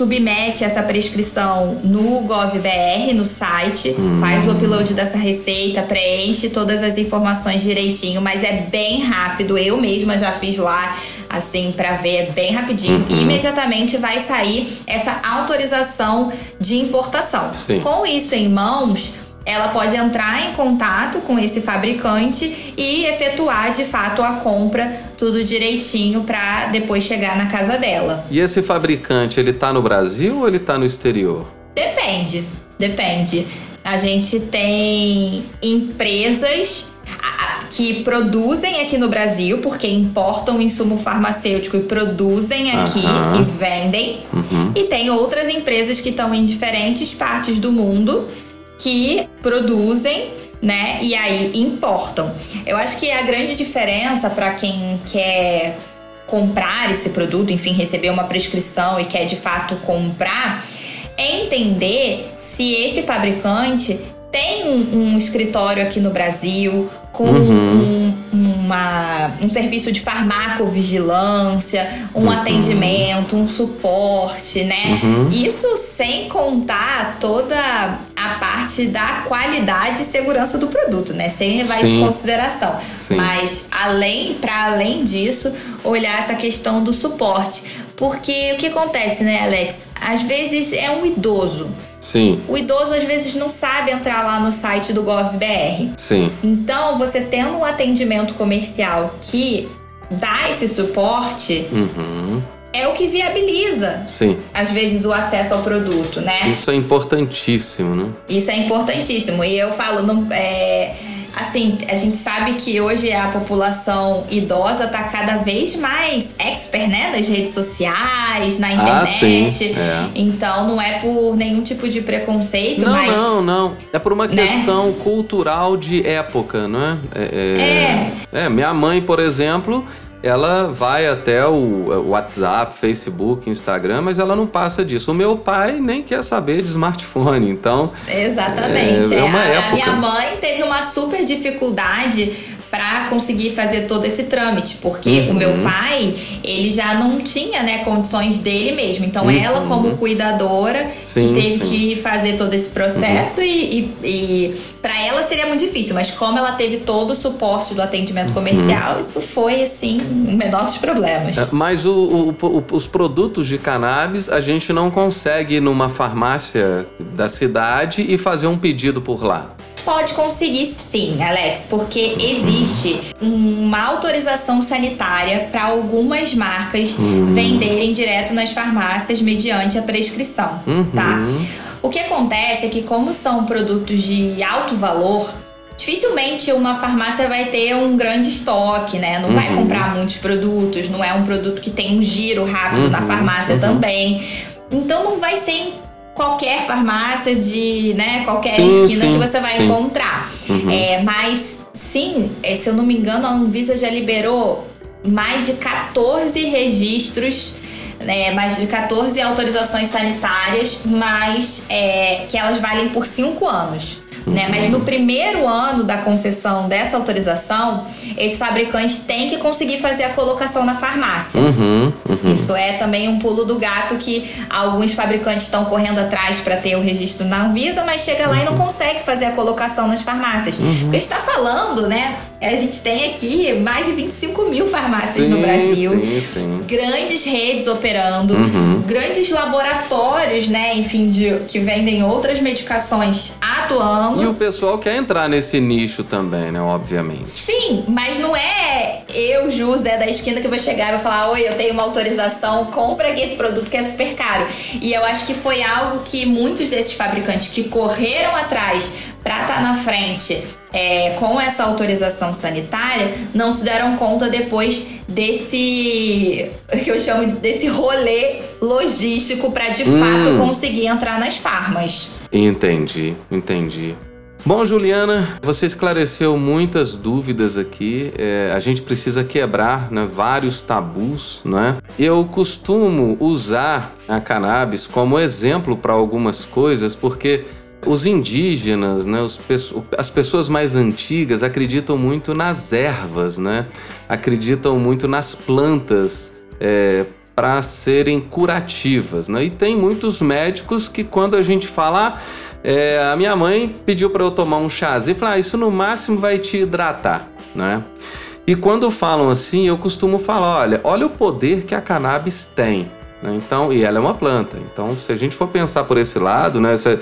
submete 0.00 0.64
essa 0.64 0.82
prescrição 0.82 1.78
no 1.84 2.22
GovBR, 2.22 3.12
no 3.12 3.26
site, 3.26 3.94
Hum. 3.98 4.16
faz 4.18 4.46
o 4.46 4.52
upload 4.52 4.94
dessa 4.94 5.18
receita, 5.18 5.82
preenche 5.82 6.48
todas 6.48 6.82
as 6.82 6.96
informações 6.96 7.60
direitinho, 7.62 8.22
mas 8.22 8.42
é 8.42 8.66
bem 8.70 9.02
rápido. 9.02 9.58
Eu 9.58 9.76
mesma 9.76 10.16
já 10.16 10.32
fiz 10.32 10.56
lá, 10.56 10.96
assim, 11.28 11.70
pra 11.76 11.96
ver, 11.96 12.16
é 12.16 12.30
bem 12.30 12.50
rapidinho. 12.50 13.00
Uhum. 13.10 13.16
E 13.16 13.20
imediatamente 13.20 13.98
vai 13.98 14.20
sair 14.20 14.78
essa 14.86 15.20
autorização 15.22 16.32
de 16.58 16.78
importação. 16.78 17.52
Sim. 17.52 17.80
Com 17.80 18.06
isso 18.06 18.34
em 18.34 18.48
mãos, 18.48 19.12
ela 19.50 19.68
pode 19.68 19.96
entrar 19.96 20.48
em 20.48 20.52
contato 20.54 21.18
com 21.20 21.38
esse 21.38 21.60
fabricante 21.60 22.74
e 22.76 23.04
efetuar 23.04 23.72
de 23.72 23.84
fato 23.84 24.22
a 24.22 24.34
compra, 24.34 25.00
tudo 25.18 25.42
direitinho, 25.42 26.22
para 26.22 26.66
depois 26.66 27.04
chegar 27.04 27.36
na 27.36 27.46
casa 27.46 27.76
dela. 27.76 28.24
E 28.30 28.38
esse 28.38 28.62
fabricante, 28.62 29.38
ele 29.40 29.52
tá 29.52 29.72
no 29.72 29.82
Brasil 29.82 30.38
ou 30.40 30.48
ele 30.48 30.58
tá 30.58 30.78
no 30.78 30.84
exterior? 30.84 31.46
Depende, 31.74 32.44
depende. 32.78 33.46
A 33.84 33.96
gente 33.96 34.40
tem 34.40 35.44
empresas 35.62 36.92
que 37.70 38.02
produzem 38.02 38.80
aqui 38.80 38.98
no 38.98 39.08
Brasil, 39.08 39.58
porque 39.58 39.86
importam 39.86 40.58
o 40.58 40.62
insumo 40.62 40.98
farmacêutico 40.98 41.76
e 41.76 41.80
produzem 41.80 42.72
aqui 42.72 43.06
Aham. 43.06 43.40
e 43.40 43.44
vendem. 43.44 44.18
Uhum. 44.32 44.72
E 44.74 44.84
tem 44.84 45.08
outras 45.08 45.48
empresas 45.48 46.00
que 46.00 46.08
estão 46.08 46.34
em 46.34 46.42
diferentes 46.42 47.14
partes 47.14 47.58
do 47.58 47.70
mundo 47.70 48.26
que 48.80 49.28
produzem, 49.42 50.30
né? 50.60 50.98
E 51.00 51.14
aí 51.14 51.52
importam. 51.54 52.34
Eu 52.66 52.76
acho 52.76 52.98
que 52.98 53.10
a 53.10 53.22
grande 53.22 53.54
diferença 53.54 54.28
para 54.28 54.54
quem 54.54 55.00
quer 55.06 55.78
comprar 56.26 56.90
esse 56.90 57.10
produto, 57.10 57.52
enfim, 57.52 57.72
receber 57.72 58.10
uma 58.10 58.24
prescrição 58.24 58.98
e 59.00 59.04
quer 59.04 59.24
de 59.24 59.36
fato 59.36 59.76
comprar, 59.84 60.64
é 61.16 61.42
entender 61.42 62.32
se 62.40 62.72
esse 62.72 63.02
fabricante 63.02 64.00
tem 64.30 64.64
um, 64.68 65.12
um 65.12 65.18
escritório 65.18 65.82
aqui 65.82 65.98
no 66.00 66.10
Brasil 66.10 66.88
com 67.12 67.24
Uhum. 67.24 68.14
um, 68.32 68.38
uma- 68.70 69.32
um 69.42 69.48
serviço 69.50 69.90
de 69.90 70.00
farmacovigilância, 70.00 72.08
um 72.14 72.22
Uhum. 72.22 72.30
atendimento, 72.30 73.36
um 73.36 73.48
suporte, 73.48 74.62
né? 74.64 75.00
Uhum. 75.02 75.28
Isso 75.30 75.76
sem 75.76 76.28
contar 76.28 77.16
toda 77.20 77.56
a 78.16 78.28
parte 78.38 78.86
da 78.86 79.22
qualidade 79.26 80.02
e 80.02 80.04
segurança 80.04 80.56
do 80.56 80.68
produto, 80.68 81.12
né? 81.12 81.28
Sem 81.30 81.58
levar 81.58 81.76
isso 81.76 81.86
Sim. 81.90 82.00
em 82.00 82.04
consideração. 82.04 82.80
Sim. 82.92 83.16
Mas 83.16 83.64
além, 83.70 84.34
para 84.34 84.66
além 84.66 85.02
disso, 85.04 85.52
olhar 85.82 86.18
essa 86.18 86.34
questão 86.34 86.82
do 86.84 86.92
suporte. 86.92 87.62
Porque 87.96 88.52
o 88.54 88.56
que 88.56 88.68
acontece, 88.68 89.24
né, 89.24 89.42
Alex? 89.42 89.88
Às 90.00 90.22
vezes 90.22 90.72
é 90.72 90.90
um 90.90 91.04
idoso. 91.04 91.68
Sim, 92.00 92.40
O 92.48 92.56
idoso 92.56 92.94
às 92.94 93.04
vezes 93.04 93.34
não 93.34 93.50
sabe 93.50 93.90
entrar 93.90 94.24
lá 94.24 94.40
no 94.40 94.50
site 94.50 94.92
do 94.92 95.02
GovBR. 95.02 95.90
sim. 95.96 96.30
Então, 96.42 96.96
você 96.98 97.20
tendo 97.20 97.58
um 97.58 97.64
atendimento 97.64 98.34
comercial 98.34 99.14
que 99.20 99.68
dá 100.10 100.48
esse 100.50 100.66
suporte, 100.66 101.66
Uhum. 101.70 102.40
é 102.72 102.88
o 102.88 102.92
que 102.94 103.06
viabiliza, 103.06 104.02
Sim. 104.08 104.38
às 104.54 104.70
vezes, 104.70 105.04
o 105.04 105.12
acesso 105.12 105.54
ao 105.54 105.62
produto, 105.62 106.20
né? 106.20 106.48
Isso 106.50 106.70
é 106.70 106.74
importantíssimo, 106.74 107.94
né? 107.94 108.08
Isso 108.28 108.50
é 108.50 108.56
importantíssimo. 108.56 109.44
E 109.44 109.58
eu 109.58 109.70
falo, 109.72 110.02
não, 110.06 110.26
é, 110.32 110.94
assim, 111.34 111.78
a 111.88 111.94
gente 111.94 112.16
sabe 112.16 112.54
que 112.54 112.80
hoje 112.80 113.12
a 113.12 113.28
população 113.28 114.24
idosa 114.30 114.86
tá 114.88 115.04
cada 115.04 115.38
vez 115.38 115.76
mais 115.76 116.34
expert, 116.38 116.88
né? 116.88 117.12
Nas 117.16 117.28
redes 117.28 117.54
sociais, 117.54 118.58
na 118.58 118.68
Ah, 118.68 118.72
internet. 119.04 119.50
sim, 119.50 119.74
é. 119.76 120.06
Então 120.14 120.68
não 120.68 120.80
é 120.80 120.98
por 120.98 121.36
nenhum 121.36 121.62
tipo 121.62 121.88
de 121.88 122.00
preconceito, 122.02 122.82
Não, 122.84 122.92
mas. 122.92 123.16
não, 123.16 123.42
não. 123.42 123.76
É 123.92 123.98
por 123.98 124.12
uma 124.12 124.26
Né? 124.26 124.46
questão 124.46 124.92
cultural 124.94 125.76
de 125.76 126.06
época, 126.06 126.66
não 126.68 126.82
é? 126.82 126.98
É, 127.14 128.10
é- 128.32 128.40
é, 128.44 128.48
minha 128.48 128.72
mãe, 128.74 129.00
por 129.00 129.18
exemplo, 129.20 129.84
ela 130.22 130.64
vai 130.64 131.06
até 131.06 131.46
o 131.46 132.08
WhatsApp, 132.08 132.76
Facebook, 132.76 133.48
Instagram, 133.48 134.02
mas 134.02 134.18
ela 134.18 134.36
não 134.36 134.46
passa 134.46 134.84
disso. 134.84 135.12
O 135.12 135.14
meu 135.14 135.36
pai 135.36 135.80
nem 135.80 136.02
quer 136.02 136.22
saber 136.22 136.62
de 136.62 136.68
smartphone, 136.68 137.48
então. 137.50 137.92
Exatamente. 138.08 139.14
É, 139.14 139.18
é 139.18 139.22
uma 139.22 139.38
a, 139.38 139.42
a 139.42 139.46
época. 139.46 139.74
minha 139.74 139.92
mãe 139.92 140.36
teve 140.40 140.62
uma 140.62 140.82
super 140.82 141.24
dificuldade 141.24 142.59
para 142.70 143.06
conseguir 143.10 143.50
fazer 143.50 143.82
todo 143.86 144.04
esse 144.04 144.24
trâmite, 144.24 144.76
porque 144.80 145.10
Uhum. 145.10 145.30
o 145.30 145.34
meu 145.34 145.52
pai, 145.62 146.14
ele 146.44 146.70
já 146.70 146.94
não 146.94 147.18
tinha, 147.20 147.62
né, 147.62 147.78
condições 147.78 148.38
dele 148.38 148.72
mesmo. 148.72 149.04
Então 149.04 149.24
Uhum. 149.24 149.30
ela 149.30 149.66
como 149.66 149.96
cuidadora 149.96 150.88
Sim, 151.00 151.34
que 151.34 151.40
teve 151.40 151.54
sim. 151.56 151.60
Uhum. 151.62 151.68
que 151.70 151.96
fazer 151.96 152.36
todo 152.36 152.54
esse 152.54 152.70
processo 152.70 153.40
e, 153.42 153.92
e, 154.02 154.06
e 154.06 154.56
para 154.80 154.98
ela 155.04 155.22
seria 155.24 155.46
muito 155.46 155.60
difícil, 155.64 155.94
mas 155.94 156.10
como 156.12 156.38
ela 156.38 156.52
teve 156.52 156.78
todo 156.78 157.10
o 157.12 157.16
suporte 157.16 157.74
do 157.74 157.82
atendimento 157.82 158.32
comercial, 158.32 159.00
isso 159.00 159.20
foi 159.20 159.62
assim, 159.62 159.98
o 160.28 160.32
menor 160.36 160.64
dos 160.66 160.78
problemas. 160.78 161.36
É, 161.38 161.48
Mas 161.50 161.84
o- 161.84 161.92
o- 162.40 162.46
o- 162.46 162.64
os 162.76 162.86
produtos 162.86 163.48
de 163.48 163.58
cannabis, 163.58 164.28
a 164.28 164.40
gente 164.40 164.72
não 164.72 164.90
consegue 164.90 165.56
ir 165.56 165.60
numa 165.60 165.88
farmácia 165.88 166.86
da 167.14 167.28
cidade 167.28 168.04
e 168.08 168.16
fazer 168.16 168.46
um 168.46 168.56
pedido 168.56 169.00
por 169.00 169.22
lá. 169.24 169.54
Pode 169.84 170.12
conseguir 170.14 170.74
sim, 170.90 171.22
Alex, 171.22 171.66
porque 171.68 172.16
existe 172.18 173.00
uma 173.20 173.82
autorização 173.86 174.62
sanitária 174.62 175.48
para 175.50 175.64
algumas 175.64 176.34
marcas 176.34 176.96
venderem 177.32 177.92
direto 177.92 178.32
nas 178.32 178.50
farmácias 178.52 179.20
mediante 179.20 179.78
a 179.78 179.82
prescrição, 179.82 180.60
Uhum. 180.66 180.84
tá? 180.94 181.18
O 181.82 181.88
que 181.88 181.98
acontece 181.98 182.66
é 182.66 182.68
que, 182.68 182.82
como 182.82 183.12
são 183.12 183.46
produtos 183.46 184.02
de 184.02 184.42
alto 184.42 184.76
valor, 184.76 185.32
dificilmente 185.76 186.52
uma 186.52 186.76
farmácia 186.76 187.26
vai 187.26 187.46
ter 187.46 187.74
um 187.74 187.96
grande 187.96 188.28
estoque, 188.28 188.98
né? 188.98 189.18
Não 189.18 189.30
uhum. 189.30 189.34
vai 189.34 189.54
comprar 189.54 189.94
muitos 189.94 190.18
produtos, 190.18 190.90
não 190.90 191.02
é 191.02 191.14
um 191.14 191.24
produto 191.24 191.60
que 191.60 191.70
tem 191.70 191.98
um 191.98 192.02
giro 192.02 192.44
rápido 192.44 192.82
uhum. 192.84 192.90
na 192.90 193.00
farmácia 193.02 193.54
uhum. 193.54 193.60
também. 193.60 194.22
Então 194.70 195.02
não 195.04 195.18
vai 195.18 195.38
ser 195.38 195.72
qualquer 196.20 196.66
farmácia 196.66 197.34
de, 197.34 197.94
né, 197.94 198.24
qualquer 198.26 198.52
sim, 198.52 198.66
esquina 198.66 199.06
sim, 199.06 199.12
que 199.12 199.18
você 199.26 199.40
vai 199.40 199.56
sim. 199.56 199.64
encontrar. 199.64 200.30
Uhum. 200.50 200.70
É, 200.70 201.02
mas 201.02 201.56
sim, 201.72 202.30
é, 202.42 202.56
se 202.56 202.68
eu 202.68 202.74
não 202.74 202.84
me 202.84 202.94
engano, 202.94 203.26
a 203.26 203.30
Anvisa 203.30 203.74
já 203.74 203.88
liberou 203.88 204.68
mais 205.02 205.46
de 205.46 205.54
14 205.54 206.44
registros 206.44 207.54
né, 208.00 208.32
mais 208.32 208.56
de 208.58 208.66
14 208.66 209.20
autorizações 209.20 209.88
sanitárias, 209.88 210.80
mas 210.84 211.64
é, 211.68 212.26
que 212.28 212.36
elas 212.36 212.58
valem 212.58 212.88
por 212.90 213.06
5 213.06 213.46
anos. 213.46 213.98
Né? 214.26 214.48
Mas 214.48 214.68
no 214.68 214.80
primeiro 214.80 215.46
ano 215.46 215.84
da 215.84 215.98
concessão 215.98 216.68
dessa 216.68 216.96
autorização, 216.96 217.86
esse 218.16 218.38
fabricante 218.38 219.00
tem 219.02 219.28
que 219.28 219.38
conseguir 219.38 219.78
fazer 219.78 220.04
a 220.04 220.10
colocação 220.10 220.64
na 220.64 220.76
farmácia. 220.76 221.40
Uhum, 221.40 221.92
uhum. 222.08 222.32
Isso 222.32 222.54
é 222.54 222.74
também 222.74 223.08
um 223.08 223.18
pulo 223.18 223.44
do 223.44 223.58
gato 223.58 223.96
que 223.96 224.30
alguns 224.48 224.92
fabricantes 224.92 225.44
estão 225.44 225.64
correndo 225.64 225.98
atrás 225.98 226.40
para 226.40 226.56
ter 226.56 226.76
o 226.76 226.80
registro 226.80 227.26
na 227.26 227.46
Anvisa, 227.46 227.84
mas 227.84 228.02
chega 228.02 228.26
lá 228.26 228.36
uhum. 228.36 228.42
e 228.42 228.44
não 228.44 228.52
uhum. 228.52 228.66
consegue 228.66 229.02
fazer 229.02 229.26
a 229.26 229.32
colocação 229.32 229.88
nas 229.88 230.02
farmácias. 230.02 230.58
Uhum. 230.58 230.80
Porque 230.82 230.96
está 230.96 231.16
falando, 231.16 231.86
né? 231.86 232.16
A 232.40 232.56
gente 232.56 232.80
tem 232.80 233.10
aqui 233.10 233.52
mais 233.52 233.84
de 233.84 233.92
25 233.92 234.44
mil 234.44 234.66
farmácias 234.66 235.26
sim, 235.26 235.30
no 235.30 235.38
Brasil, 235.38 235.90
sim, 235.92 236.22
sim. 236.32 236.60
grandes 236.66 237.24
redes 237.24 237.66
operando, 237.66 238.34
uhum. 238.34 238.82
grandes 238.86 239.30
laboratórios, 239.30 240.48
né? 240.48 240.74
Enfim, 240.74 241.10
de, 241.10 241.40
que 241.48 241.58
vendem 241.58 242.02
outras 242.02 242.40
medicações 242.40 243.32
atuando. 243.40 244.22
E 244.22 244.26
o 244.26 244.34
pessoal 244.34 244.78
quer 244.78 244.96
entrar 244.96 245.28
nesse 245.28 245.60
nicho 245.60 246.02
também, 246.02 246.50
né? 246.50 246.60
Obviamente. 246.60 247.28
Sim, 247.28 247.84
mas 247.86 248.18
não 248.18 248.34
é 248.34 249.02
eu, 249.14 249.50
José 249.50 249.98
da 249.98 250.08
esquina, 250.08 250.40
que 250.40 250.48
vou 250.48 250.58
chegar 250.58 250.88
e 250.88 250.92
vou 250.92 251.00
falar: 251.00 251.30
Oi, 251.30 251.46
eu 251.46 251.54
tenho 251.54 251.72
uma 251.72 251.82
autorização, 251.82 252.66
compra 252.66 253.08
aqui 253.08 253.20
esse 253.20 253.36
produto 253.36 253.68
que 253.68 253.76
é 253.76 253.82
super 253.82 254.14
caro. 254.14 254.46
E 254.80 254.92
eu 254.92 255.04
acho 255.04 255.26
que 255.26 255.34
foi 255.34 255.62
algo 255.62 256.00
que 256.04 256.24
muitos 256.24 256.68
desses 256.68 256.92
fabricantes 256.92 257.48
que 257.48 257.64
correram 257.64 258.34
atrás 258.34 258.90
para 259.22 259.42
estar 259.42 259.54
tá 259.56 259.60
na 259.60 259.74
frente 259.74 260.42
é, 260.72 261.10
com 261.18 261.40
essa 261.40 261.64
autorização 261.64 262.32
sanitária 262.32 263.12
não 263.34 263.52
se 263.52 263.64
deram 263.64 263.96
conta 263.96 264.28
depois 264.28 264.86
desse 265.08 266.50
que 266.84 266.90
eu 266.90 267.00
chamo 267.00 267.36
desse 267.36 267.66
rolê 267.66 268.40
logístico 268.60 269.50
para 269.50 269.70
de 269.70 269.82
hum. 269.82 269.98
fato 269.98 270.36
conseguir 270.38 270.86
entrar 270.86 271.18
nas 271.18 271.36
farmas. 271.36 272.10
Entendi, 272.32 273.16
entendi. 273.30 273.96
Bom, 274.44 274.64
Juliana, 274.64 275.38
você 275.42 275.66
esclareceu 275.66 276.36
muitas 276.38 276.96
dúvidas 276.96 277.58
aqui. 277.58 278.10
É, 278.16 278.50
a 278.54 278.58
gente 278.58 278.80
precisa 278.80 279.22
quebrar 279.22 279.92
né, 279.92 280.08
vários 280.10 280.62
tabus, 280.62 281.42
né? 281.44 281.76
Eu 281.98 282.24
costumo 282.24 283.18
usar 283.20 283.94
a 284.08 284.18
cannabis 284.18 284.86
como 284.86 285.18
exemplo 285.18 285.76
para 285.76 285.92
algumas 285.92 286.46
coisas, 286.46 286.94
porque 286.94 287.44
os 287.86 288.06
indígenas, 288.06 289.06
né, 289.06 289.20
os, 289.20 289.38
as 289.96 290.10
pessoas 290.10 290.48
mais 290.48 290.74
antigas 290.76 291.42
acreditam 291.42 291.96
muito 291.96 292.34
nas 292.34 292.72
ervas, 292.72 293.38
né? 293.38 293.66
Acreditam 294.08 294.78
muito 294.78 295.08
nas 295.08 295.34
plantas 295.34 296.32
é, 296.60 297.06
para 297.34 297.62
serem 297.62 298.20
curativas, 298.20 299.28
né? 299.28 299.44
E 299.44 299.50
tem 299.50 299.74
muitos 299.76 300.20
médicos 300.20 300.88
que 300.88 301.02
quando 301.02 301.36
a 301.36 301.42
gente 301.42 301.66
fala, 301.66 302.20
é, 302.62 303.02
a 303.10 303.16
minha 303.16 303.34
mãe 303.34 303.74
pediu 303.86 304.10
para 304.10 304.22
eu 304.22 304.30
tomar 304.30 304.58
um 304.58 304.68
chazinho, 304.68 305.16
falar, 305.16 305.32
ah, 305.32 305.38
isso 305.38 305.56
no 305.56 305.70
máximo 305.70 306.18
vai 306.18 306.38
te 306.38 306.58
hidratar, 306.58 307.28
né? 307.54 307.82
E 308.46 308.54
quando 308.54 308.90
falam 308.90 309.30
assim, 309.30 309.68
eu 309.68 309.78
costumo 309.78 310.18
falar, 310.18 310.60
olha, 310.60 310.80
olha 310.84 311.06
o 311.06 311.10
poder 311.10 311.62
que 311.62 311.74
a 311.74 311.80
cannabis 311.80 312.44
tem, 312.44 312.90
né? 313.22 313.34
Então, 313.34 313.72
e 313.72 313.82
ela 313.84 313.98
é 313.98 314.00
uma 314.00 314.14
planta. 314.14 314.58
Então, 314.58 314.96
se 314.96 315.10
a 315.12 315.16
gente 315.16 315.34
for 315.34 315.48
pensar 315.48 315.84
por 315.84 315.96
esse 315.96 316.18
lado, 316.18 316.60
né? 316.60 316.76
Você, 316.76 316.98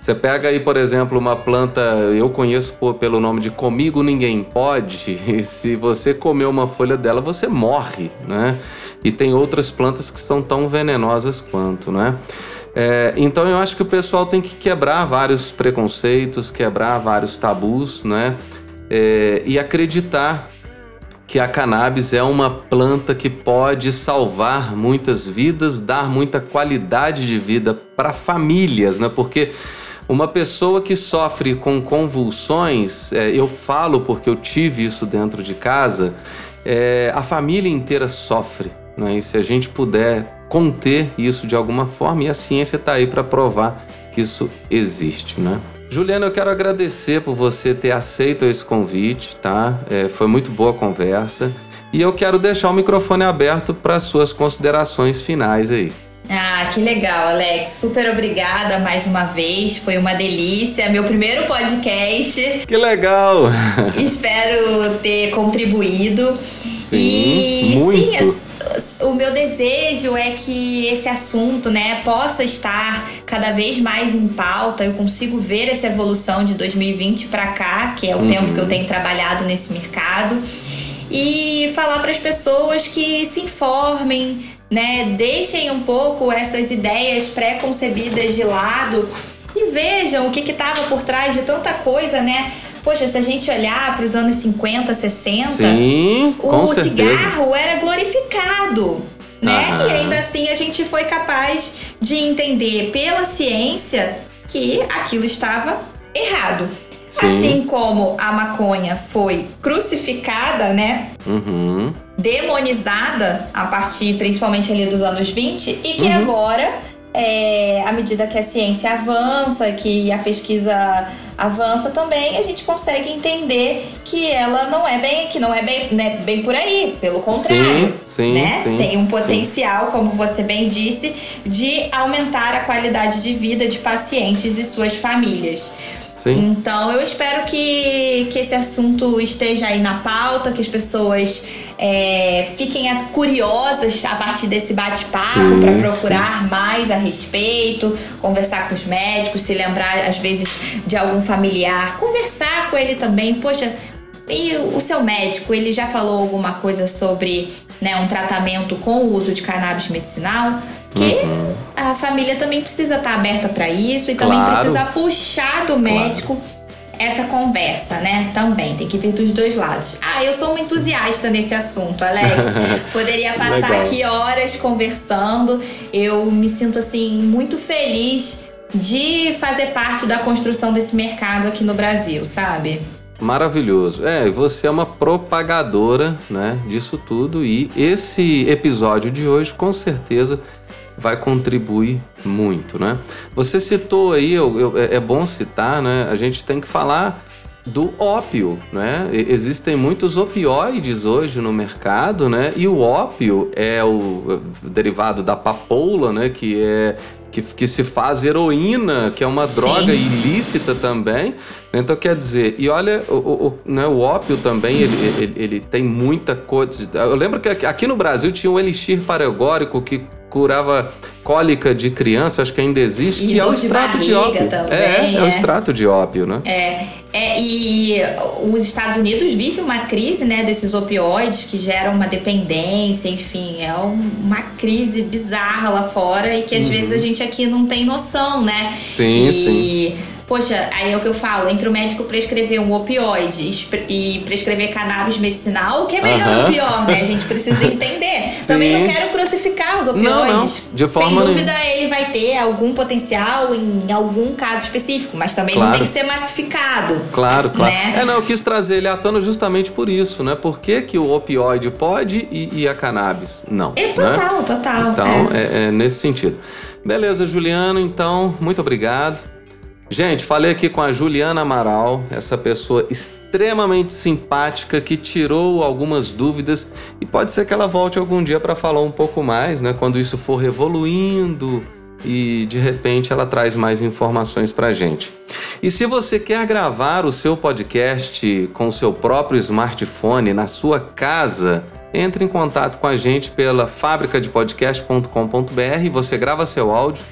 você 0.00 0.14
pega 0.14 0.48
aí, 0.48 0.58
por 0.58 0.78
exemplo, 0.78 1.18
uma 1.18 1.36
planta, 1.36 1.80
eu 1.80 2.30
conheço 2.30 2.72
por, 2.74 2.94
pelo 2.94 3.20
nome 3.20 3.40
de 3.40 3.50
comigo 3.50 4.02
ninguém 4.02 4.42
pode, 4.42 5.20
e 5.28 5.42
se 5.42 5.76
você 5.76 6.14
comer 6.14 6.46
uma 6.46 6.66
folha 6.66 6.96
dela, 6.96 7.20
você 7.20 7.46
morre, 7.46 8.10
né? 8.26 8.58
E 9.04 9.12
tem 9.12 9.34
outras 9.34 9.70
plantas 9.70 10.10
que 10.10 10.20
são 10.20 10.42
tão 10.42 10.68
venenosas 10.68 11.40
quanto, 11.40 11.92
né? 11.92 12.16
É, 12.74 13.12
então 13.16 13.46
eu 13.46 13.58
acho 13.58 13.76
que 13.76 13.82
o 13.82 13.86
pessoal 13.86 14.26
tem 14.26 14.40
que 14.40 14.54
quebrar 14.54 15.04
vários 15.04 15.50
preconceitos, 15.50 16.50
quebrar 16.50 16.98
vários 16.98 17.36
tabus, 17.36 18.02
né? 18.02 18.36
É, 18.88 19.42
e 19.44 19.58
acreditar 19.58 20.50
que 21.26 21.38
a 21.38 21.46
cannabis 21.46 22.12
é 22.12 22.22
uma 22.22 22.50
planta 22.50 23.14
que 23.14 23.30
pode 23.30 23.92
salvar 23.92 24.74
muitas 24.74 25.28
vidas, 25.28 25.80
dar 25.80 26.08
muita 26.08 26.40
qualidade 26.40 27.26
de 27.26 27.38
vida 27.38 27.72
para 27.74 28.12
famílias, 28.12 28.98
né? 28.98 29.08
Porque 29.08 29.52
uma 30.10 30.26
pessoa 30.26 30.82
que 30.82 30.96
sofre 30.96 31.54
com 31.54 31.80
convulsões, 31.80 33.12
é, 33.12 33.30
eu 33.30 33.46
falo 33.46 34.00
porque 34.00 34.28
eu 34.28 34.34
tive 34.34 34.84
isso 34.84 35.06
dentro 35.06 35.40
de 35.40 35.54
casa, 35.54 36.12
é, 36.64 37.12
a 37.14 37.22
família 37.22 37.70
inteira 37.70 38.08
sofre. 38.08 38.72
Né? 38.96 39.18
E 39.18 39.22
se 39.22 39.36
a 39.36 39.42
gente 39.42 39.68
puder 39.68 40.46
conter 40.48 41.12
isso 41.16 41.46
de 41.46 41.54
alguma 41.54 41.86
forma, 41.86 42.24
e 42.24 42.28
a 42.28 42.34
ciência 42.34 42.74
está 42.74 42.94
aí 42.94 43.06
para 43.06 43.22
provar 43.22 43.86
que 44.10 44.20
isso 44.20 44.50
existe, 44.68 45.40
né? 45.40 45.60
Juliana, 45.88 46.26
eu 46.26 46.32
quero 46.32 46.50
agradecer 46.50 47.20
por 47.20 47.36
você 47.36 47.72
ter 47.72 47.92
aceito 47.92 48.44
esse 48.44 48.64
convite, 48.64 49.36
tá? 49.36 49.78
É, 49.88 50.08
foi 50.08 50.26
muito 50.26 50.50
boa 50.50 50.70
a 50.70 50.74
conversa. 50.74 51.52
E 51.92 52.02
eu 52.02 52.12
quero 52.12 52.36
deixar 52.36 52.70
o 52.70 52.72
microfone 52.72 53.22
aberto 53.22 53.72
para 53.72 54.00
suas 54.00 54.32
considerações 54.32 55.22
finais 55.22 55.70
aí. 55.70 55.92
Ah, 56.32 56.70
que 56.72 56.78
legal, 56.78 57.30
Alex. 57.30 57.72
Super 57.80 58.08
obrigada 58.12 58.78
mais 58.78 59.04
uma 59.04 59.24
vez. 59.24 59.78
Foi 59.78 59.98
uma 59.98 60.14
delícia. 60.14 60.88
Meu 60.88 61.02
primeiro 61.02 61.44
podcast. 61.48 62.62
Que 62.68 62.76
legal! 62.76 63.46
Espero 63.98 64.94
ter 65.02 65.30
contribuído. 65.30 66.38
Sim, 66.78 67.72
e 67.72 67.76
muito. 67.76 67.98
sim, 67.98 68.40
o 69.00 69.12
meu 69.12 69.32
desejo 69.32 70.16
é 70.16 70.30
que 70.30 70.86
esse 70.86 71.08
assunto, 71.08 71.68
né, 71.68 72.00
possa 72.04 72.44
estar 72.44 73.10
cada 73.26 73.50
vez 73.50 73.80
mais 73.80 74.14
em 74.14 74.28
pauta. 74.28 74.84
Eu 74.84 74.94
consigo 74.94 75.36
ver 75.36 75.68
essa 75.68 75.88
evolução 75.88 76.44
de 76.44 76.54
2020 76.54 77.26
para 77.26 77.48
cá, 77.48 77.96
que 77.98 78.08
é 78.08 78.14
o 78.14 78.20
uhum. 78.20 78.28
tempo 78.28 78.52
que 78.52 78.60
eu 78.60 78.68
tenho 78.68 78.86
trabalhado 78.86 79.44
nesse 79.46 79.72
mercado, 79.72 80.40
e 81.10 81.72
falar 81.74 81.98
para 81.98 82.12
as 82.12 82.18
pessoas 82.18 82.86
que 82.86 83.26
se 83.26 83.40
informem, 83.40 84.38
né? 84.70 85.14
Deixem 85.16 85.70
um 85.70 85.80
pouco 85.80 86.30
essas 86.30 86.70
ideias 86.70 87.26
pré-concebidas 87.26 88.34
de 88.34 88.44
lado 88.44 89.08
e 89.54 89.70
vejam 89.70 90.28
o 90.28 90.30
que 90.30 90.48
estava 90.48 90.82
por 90.82 91.02
trás 91.02 91.34
de 91.34 91.42
tanta 91.42 91.72
coisa, 91.72 92.20
né? 92.20 92.52
Poxa, 92.82 93.06
se 93.06 93.18
a 93.18 93.20
gente 93.20 93.50
olhar 93.50 93.94
para 93.96 94.04
os 94.04 94.14
anos 94.14 94.36
50, 94.36 94.94
60, 94.94 95.48
Sim, 95.48 96.36
o 96.38 96.66
cigarro 96.68 97.54
era 97.54 97.78
glorificado. 97.80 99.02
Né? 99.42 99.70
Aham. 99.70 99.86
E 99.86 99.92
ainda 99.92 100.16
assim 100.16 100.48
a 100.48 100.54
gente 100.54 100.84
foi 100.84 101.04
capaz 101.04 101.72
de 102.00 102.14
entender 102.16 102.90
pela 102.90 103.24
ciência 103.24 104.18
que 104.48 104.80
aquilo 104.82 105.24
estava 105.24 105.80
errado. 106.14 106.68
Sim. 107.08 107.26
Assim 107.26 107.66
como 107.66 108.16
a 108.18 108.32
maconha 108.32 108.96
foi 108.96 109.46
crucificada, 109.60 110.72
né? 110.72 111.08
Uhum. 111.26 111.92
Demonizada 112.20 113.48
a 113.54 113.66
partir 113.66 114.16
principalmente 114.18 114.70
ali 114.72 114.86
dos 114.86 115.02
anos 115.02 115.30
20 115.30 115.70
e 115.70 115.94
que 115.94 116.04
uhum. 116.04 116.14
agora, 116.14 116.72
é, 117.14 117.82
à 117.86 117.92
medida 117.92 118.26
que 118.26 118.38
a 118.38 118.42
ciência 118.42 118.90
avança, 118.92 119.70
que 119.72 120.12
a 120.12 120.18
pesquisa 120.18 121.08
avança 121.40 121.88
também, 121.88 122.36
a 122.36 122.42
gente 122.42 122.64
consegue 122.64 123.10
entender 123.10 123.88
que 124.04 124.30
ela 124.30 124.68
não 124.68 124.86
é 124.86 124.98
bem, 124.98 125.28
que 125.28 125.38
não 125.38 125.54
é 125.54 125.62
bem, 125.62 125.88
né, 125.92 126.20
bem 126.22 126.42
por 126.42 126.54
aí, 126.54 126.98
pelo 127.00 127.20
contrário, 127.20 127.94
sim, 128.04 128.34
sim, 128.34 128.34
né? 128.34 128.60
Sim, 128.62 128.76
Tem 128.76 128.98
um 128.98 129.06
potencial, 129.06 129.86
sim. 129.86 129.92
como 129.92 130.10
você 130.10 130.42
bem 130.42 130.68
disse, 130.68 131.16
de 131.46 131.88
aumentar 131.90 132.54
a 132.54 132.60
qualidade 132.60 133.22
de 133.22 133.32
vida 133.32 133.66
de 133.66 133.78
pacientes 133.78 134.58
e 134.58 134.64
suas 134.64 134.94
famílias. 134.96 135.72
Sim. 136.22 136.54
Então 136.58 136.92
eu 136.92 137.02
espero 137.02 137.44
que, 137.46 138.28
que 138.30 138.38
esse 138.38 138.54
assunto 138.54 139.20
esteja 139.20 139.68
aí 139.68 139.80
na 139.80 139.94
pauta, 139.94 140.52
que 140.52 140.60
as 140.60 140.68
pessoas 140.68 141.44
é, 141.78 142.50
fiquem 142.58 142.94
curiosas 143.06 144.04
a 144.04 144.14
partir 144.16 144.46
desse 144.46 144.74
bate-papo 144.74 145.60
para 145.60 145.72
procurar 145.78 146.42
sim. 146.42 146.48
mais 146.48 146.90
a 146.90 146.96
respeito, 146.96 147.98
conversar 148.20 148.68
com 148.68 148.74
os 148.74 148.84
médicos, 148.84 149.40
se 149.40 149.54
lembrar 149.54 149.98
às 150.06 150.18
vezes 150.18 150.58
de 150.86 150.94
algum 150.94 151.22
familiar, 151.22 151.96
conversar 151.98 152.70
com 152.70 152.76
ele 152.76 152.96
também. 152.96 153.36
Poxa, 153.36 153.72
e 154.28 154.56
o 154.56 154.80
seu 154.80 155.02
médico, 155.02 155.54
ele 155.54 155.72
já 155.72 155.86
falou 155.86 156.20
alguma 156.20 156.52
coisa 156.52 156.86
sobre 156.86 157.50
né, 157.80 157.96
um 157.96 158.06
tratamento 158.06 158.76
com 158.76 158.98
o 158.98 159.14
uso 159.14 159.32
de 159.32 159.40
cannabis 159.40 159.88
medicinal? 159.88 160.60
Porque 160.90 161.20
uhum. 161.22 161.54
a 161.76 161.94
família 161.94 162.36
também 162.36 162.60
precisa 162.60 162.96
estar 162.96 163.14
aberta 163.14 163.48
para 163.48 163.68
isso 163.68 164.10
e 164.10 164.14
também 164.14 164.38
claro. 164.38 164.56
precisa 164.56 164.84
puxar 164.86 165.66
do 165.66 165.78
médico 165.78 166.34
claro. 166.36 166.50
essa 166.98 167.24
conversa, 167.24 167.96
né? 167.96 168.30
Também 168.34 168.76
tem 168.76 168.88
que 168.88 168.98
vir 168.98 169.12
dos 169.12 169.32
dois 169.32 169.54
lados. 169.54 169.94
Ah, 170.02 170.24
eu 170.24 170.34
sou 170.34 170.50
uma 170.50 170.60
entusiasta 170.60 171.30
nesse 171.30 171.54
assunto, 171.54 172.02
Alex. 172.02 172.34
Poderia 172.92 173.34
passar 173.34 173.72
aqui 173.82 174.04
horas 174.04 174.56
conversando. 174.56 175.62
Eu 175.92 176.30
me 176.30 176.48
sinto 176.48 176.78
assim 176.78 177.22
muito 177.22 177.56
feliz 177.56 178.40
de 178.74 179.34
fazer 179.34 179.66
parte 179.66 180.06
da 180.06 180.18
construção 180.18 180.72
desse 180.72 180.94
mercado 180.94 181.48
aqui 181.48 181.64
no 181.64 181.74
Brasil, 181.74 182.24
sabe? 182.24 182.82
Maravilhoso. 183.20 184.06
É, 184.06 184.30
você 184.30 184.66
é 184.66 184.70
uma 184.70 184.86
propagadora, 184.86 186.16
né, 186.28 186.58
disso 186.66 186.96
tudo 186.96 187.44
e 187.44 187.70
esse 187.76 188.48
episódio 188.48 189.10
de 189.10 189.26
hoje 189.26 189.52
com 189.52 189.72
certeza 189.72 190.40
vai 190.96 191.16
contribuir 191.16 192.00
muito, 192.24 192.78
né? 192.78 192.98
Você 193.34 193.58
citou 193.58 194.12
aí, 194.12 194.34
eu, 194.34 194.60
eu, 194.60 194.78
é, 194.78 194.96
é 194.96 195.00
bom 195.00 195.26
citar, 195.26 195.80
né? 195.80 196.08
A 196.10 196.14
gente 196.14 196.44
tem 196.44 196.60
que 196.60 196.68
falar 196.68 197.24
do 197.64 197.92
ópio, 197.98 198.58
né? 198.72 199.08
Existem 199.12 199.76
muitos 199.76 200.16
opioides 200.16 201.04
hoje 201.04 201.40
no 201.40 201.52
mercado, 201.52 202.28
né? 202.28 202.52
E 202.56 202.66
o 202.66 202.80
ópio 202.80 203.50
é 203.54 203.82
o 203.82 204.40
derivado 204.62 205.22
da 205.22 205.36
papoula, 205.36 206.12
né? 206.12 206.28
Que 206.28 206.60
é 206.62 206.96
que, 207.30 207.42
que 207.42 207.66
se 207.66 207.84
faz 207.84 208.24
heroína, 208.24 209.12
que 209.14 209.22
é 209.22 209.26
uma 209.26 209.46
droga 209.46 209.92
Sim. 209.92 209.92
ilícita 209.92 210.74
também. 210.74 211.34
Então, 211.72 211.94
quer 211.94 212.16
dizer, 212.16 212.56
e 212.58 212.68
olha, 212.68 213.02
o, 213.08 213.14
o, 213.14 213.58
né, 213.64 213.86
o 213.86 214.00
ópio 214.00 214.36
também, 214.36 214.76
ele, 214.76 214.96
ele, 215.06 215.32
ele, 215.36 215.60
tem 215.60 215.82
muita 215.82 216.34
coisa. 216.34 216.88
Eu 216.92 217.14
lembro 217.14 217.38
que 217.40 217.48
aqui 217.48 217.86
no 217.86 217.96
Brasil 217.96 218.32
tinha 218.32 218.50
um 218.50 218.58
elixir 218.58 219.00
paregórico 219.00 219.80
que 219.80 220.04
curava 220.30 220.92
cólica 221.22 221.74
de 221.74 221.90
criança, 221.90 222.40
acho 222.40 222.52
que 222.54 222.60
ainda 222.60 222.80
existe, 222.80 223.24
e 223.24 223.28
que 223.28 223.38
é 223.38 223.44
o 223.44 223.52
extrato 223.52 223.98
de, 223.98 224.06
de 224.06 224.14
ópio. 224.14 224.48
Também, 224.48 224.78
é, 224.78 225.14
é, 225.14 225.14
é, 225.16 225.22
o 225.22 225.28
extrato 225.28 225.72
de 225.72 225.86
ópio, 225.86 226.26
né? 226.26 226.40
É, 226.44 226.86
é, 227.12 227.40
e 227.40 228.00
os 228.52 228.62
Estados 228.62 228.96
Unidos 228.96 229.32
vivem 229.34 229.62
uma 229.62 229.80
crise, 229.80 230.24
né, 230.24 230.44
desses 230.44 230.72
opioides 230.72 231.44
que 231.44 231.58
geram 231.58 231.94
uma 231.94 232.06
dependência, 232.06 233.08
enfim, 233.08 233.60
é 233.60 233.74
uma 233.74 234.42
crise 234.56 235.02
bizarra 235.02 235.68
lá 235.70 235.82
fora 235.84 236.34
e 236.36 236.42
que 236.42 236.54
às 236.54 236.66
uhum. 236.66 236.70
vezes 236.70 236.92
a 236.92 236.98
gente 236.98 237.22
aqui 237.22 237.46
não 237.46 237.66
tem 237.66 237.84
noção, 237.84 238.42
né? 238.42 238.78
Sim, 238.78 239.28
e, 239.28 239.32
sim. 239.32 239.98
Poxa, 240.30 240.70
aí 240.72 240.92
é 240.92 240.96
o 240.96 241.00
que 241.00 241.08
eu 241.08 241.12
falo, 241.12 241.50
entre 241.50 241.68
o 241.68 241.72
médico 241.72 242.04
prescrever 242.04 242.60
um 242.60 242.72
opioide 242.72 243.66
e 243.88 244.22
prescrever 244.24 244.72
cannabis 244.72 245.18
medicinal, 245.18 245.82
o 245.82 245.86
que 245.86 245.96
é 245.96 246.00
melhor 246.00 246.44
ou 246.44 246.52
pior, 246.52 246.86
né? 246.86 247.00
A 247.00 247.04
gente 247.04 247.24
precisa 247.24 247.64
entender. 247.66 248.30
Também 248.46 248.78
não 248.78 248.86
quero 248.86 249.10
crucificar 249.10 249.49
os 249.78 249.86
opioides. 249.88 250.10
Não, 250.10 250.26
não. 250.26 250.46
De 250.72 250.88
forma 250.88 251.22
Sem 251.22 251.30
dúvida, 251.30 251.52
nenhuma. 251.52 251.74
ele 251.74 251.88
vai 251.88 252.06
ter 252.06 252.38
algum 252.38 252.72
potencial 252.72 253.54
em 253.54 253.92
algum 253.92 254.34
caso 254.34 254.64
específico, 254.64 255.16
mas 255.16 255.34
também 255.34 255.54
claro. 255.54 255.70
não 255.70 255.78
tem 255.78 255.86
que 255.86 255.92
ser 255.92 256.04
massificado. 256.04 257.00
Claro, 257.12 257.50
claro. 257.50 257.72
Né? 257.72 258.00
É, 258.00 258.04
não, 258.04 258.14
eu 258.14 258.22
quis 258.22 258.40
trazer 258.40 258.76
ele 258.76 258.88
à 258.88 258.96
tona 258.96 259.20
justamente 259.20 259.70
por 259.70 259.88
isso, 259.88 260.24
né? 260.24 260.34
Por 260.34 260.58
que, 260.60 260.82
que 260.82 260.98
o 260.98 261.12
opioide 261.12 261.70
pode 261.70 262.28
e, 262.30 262.60
e 262.62 262.68
a 262.68 262.74
cannabis 262.74 263.44
não? 263.50 263.72
É 263.76 263.88
total, 263.88 264.36
né? 264.36 264.42
total. 264.46 264.90
Então, 264.92 265.28
é. 265.32 265.40
É, 265.40 265.64
é 265.64 265.70
nesse 265.70 266.00
sentido. 266.00 266.38
Beleza, 266.84 267.26
Juliano, 267.26 267.78
então, 267.78 268.34
muito 268.40 268.60
obrigado. 268.60 269.22
Gente, 269.92 270.24
falei 270.24 270.52
aqui 270.52 270.68
com 270.68 270.80
a 270.80 270.92
Juliana 270.92 271.40
Amaral, 271.40 272.04
essa 272.12 272.38
pessoa 272.38 272.86
extremamente 272.88 273.92
simpática 273.92 274.80
que 274.80 274.96
tirou 274.96 275.64
algumas 275.64 276.10
dúvidas 276.10 276.70
e 277.00 277.06
pode 277.06 277.32
ser 277.32 277.44
que 277.44 277.52
ela 277.52 277.66
volte 277.66 277.98
algum 277.98 278.22
dia 278.22 278.38
para 278.38 278.54
falar 278.54 278.82
um 278.82 278.90
pouco 278.92 279.20
mais, 279.20 279.60
né? 279.60 279.74
Quando 279.76 279.98
isso 279.98 280.16
for 280.16 280.44
evoluindo 280.44 281.60
e 282.04 282.46
de 282.48 282.56
repente 282.56 283.12
ela 283.12 283.26
traz 283.26 283.56
mais 283.56 283.82
informações 283.82 284.52
para 284.52 284.72
gente. 284.72 285.12
E 285.60 285.72
se 285.72 285.86
você 285.86 286.20
quer 286.20 286.46
gravar 286.46 287.04
o 287.04 287.10
seu 287.10 287.36
podcast 287.36 288.48
com 288.54 288.68
o 288.68 288.72
seu 288.72 288.92
próprio 288.92 289.40
smartphone 289.40 290.32
na 290.32 290.46
sua 290.46 290.78
casa, 290.78 291.64
entre 291.92 292.24
em 292.24 292.28
contato 292.28 292.78
com 292.78 292.86
a 292.86 292.96
gente 292.96 293.32
pela 293.32 293.66
fabricadepodcast.com.br, 293.66 295.90
você 295.90 296.16
grava 296.16 296.46
seu 296.46 296.70
áudio 296.70 297.02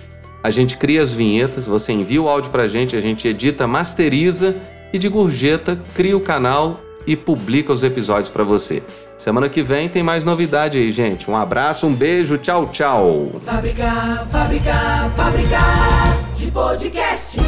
a 0.42 0.50
gente 0.50 0.76
cria 0.76 1.02
as 1.02 1.12
vinhetas, 1.12 1.66
você 1.66 1.92
envia 1.92 2.22
o 2.22 2.28
áudio 2.28 2.50
pra 2.50 2.66
gente, 2.66 2.96
a 2.96 3.00
gente 3.00 3.26
edita, 3.26 3.66
masteriza 3.66 4.56
e 4.92 4.98
de 4.98 5.08
gorjeta 5.08 5.78
cria 5.94 6.16
o 6.16 6.20
canal 6.20 6.80
e 7.06 7.16
publica 7.16 7.72
os 7.72 7.82
episódios 7.82 8.28
para 8.28 8.44
você. 8.44 8.82
Semana 9.16 9.48
que 9.48 9.62
vem 9.62 9.88
tem 9.88 10.02
mais 10.02 10.24
novidade 10.24 10.78
aí, 10.78 10.92
gente. 10.92 11.28
Um 11.28 11.36
abraço, 11.36 11.86
um 11.86 11.92
beijo, 11.92 12.38
tchau, 12.38 12.68
tchau. 12.68 13.32
Fábrica, 13.40 14.24
fábrica, 14.30 15.10
fábrica 15.16 15.58
de 16.34 16.50
podcast. 16.52 17.40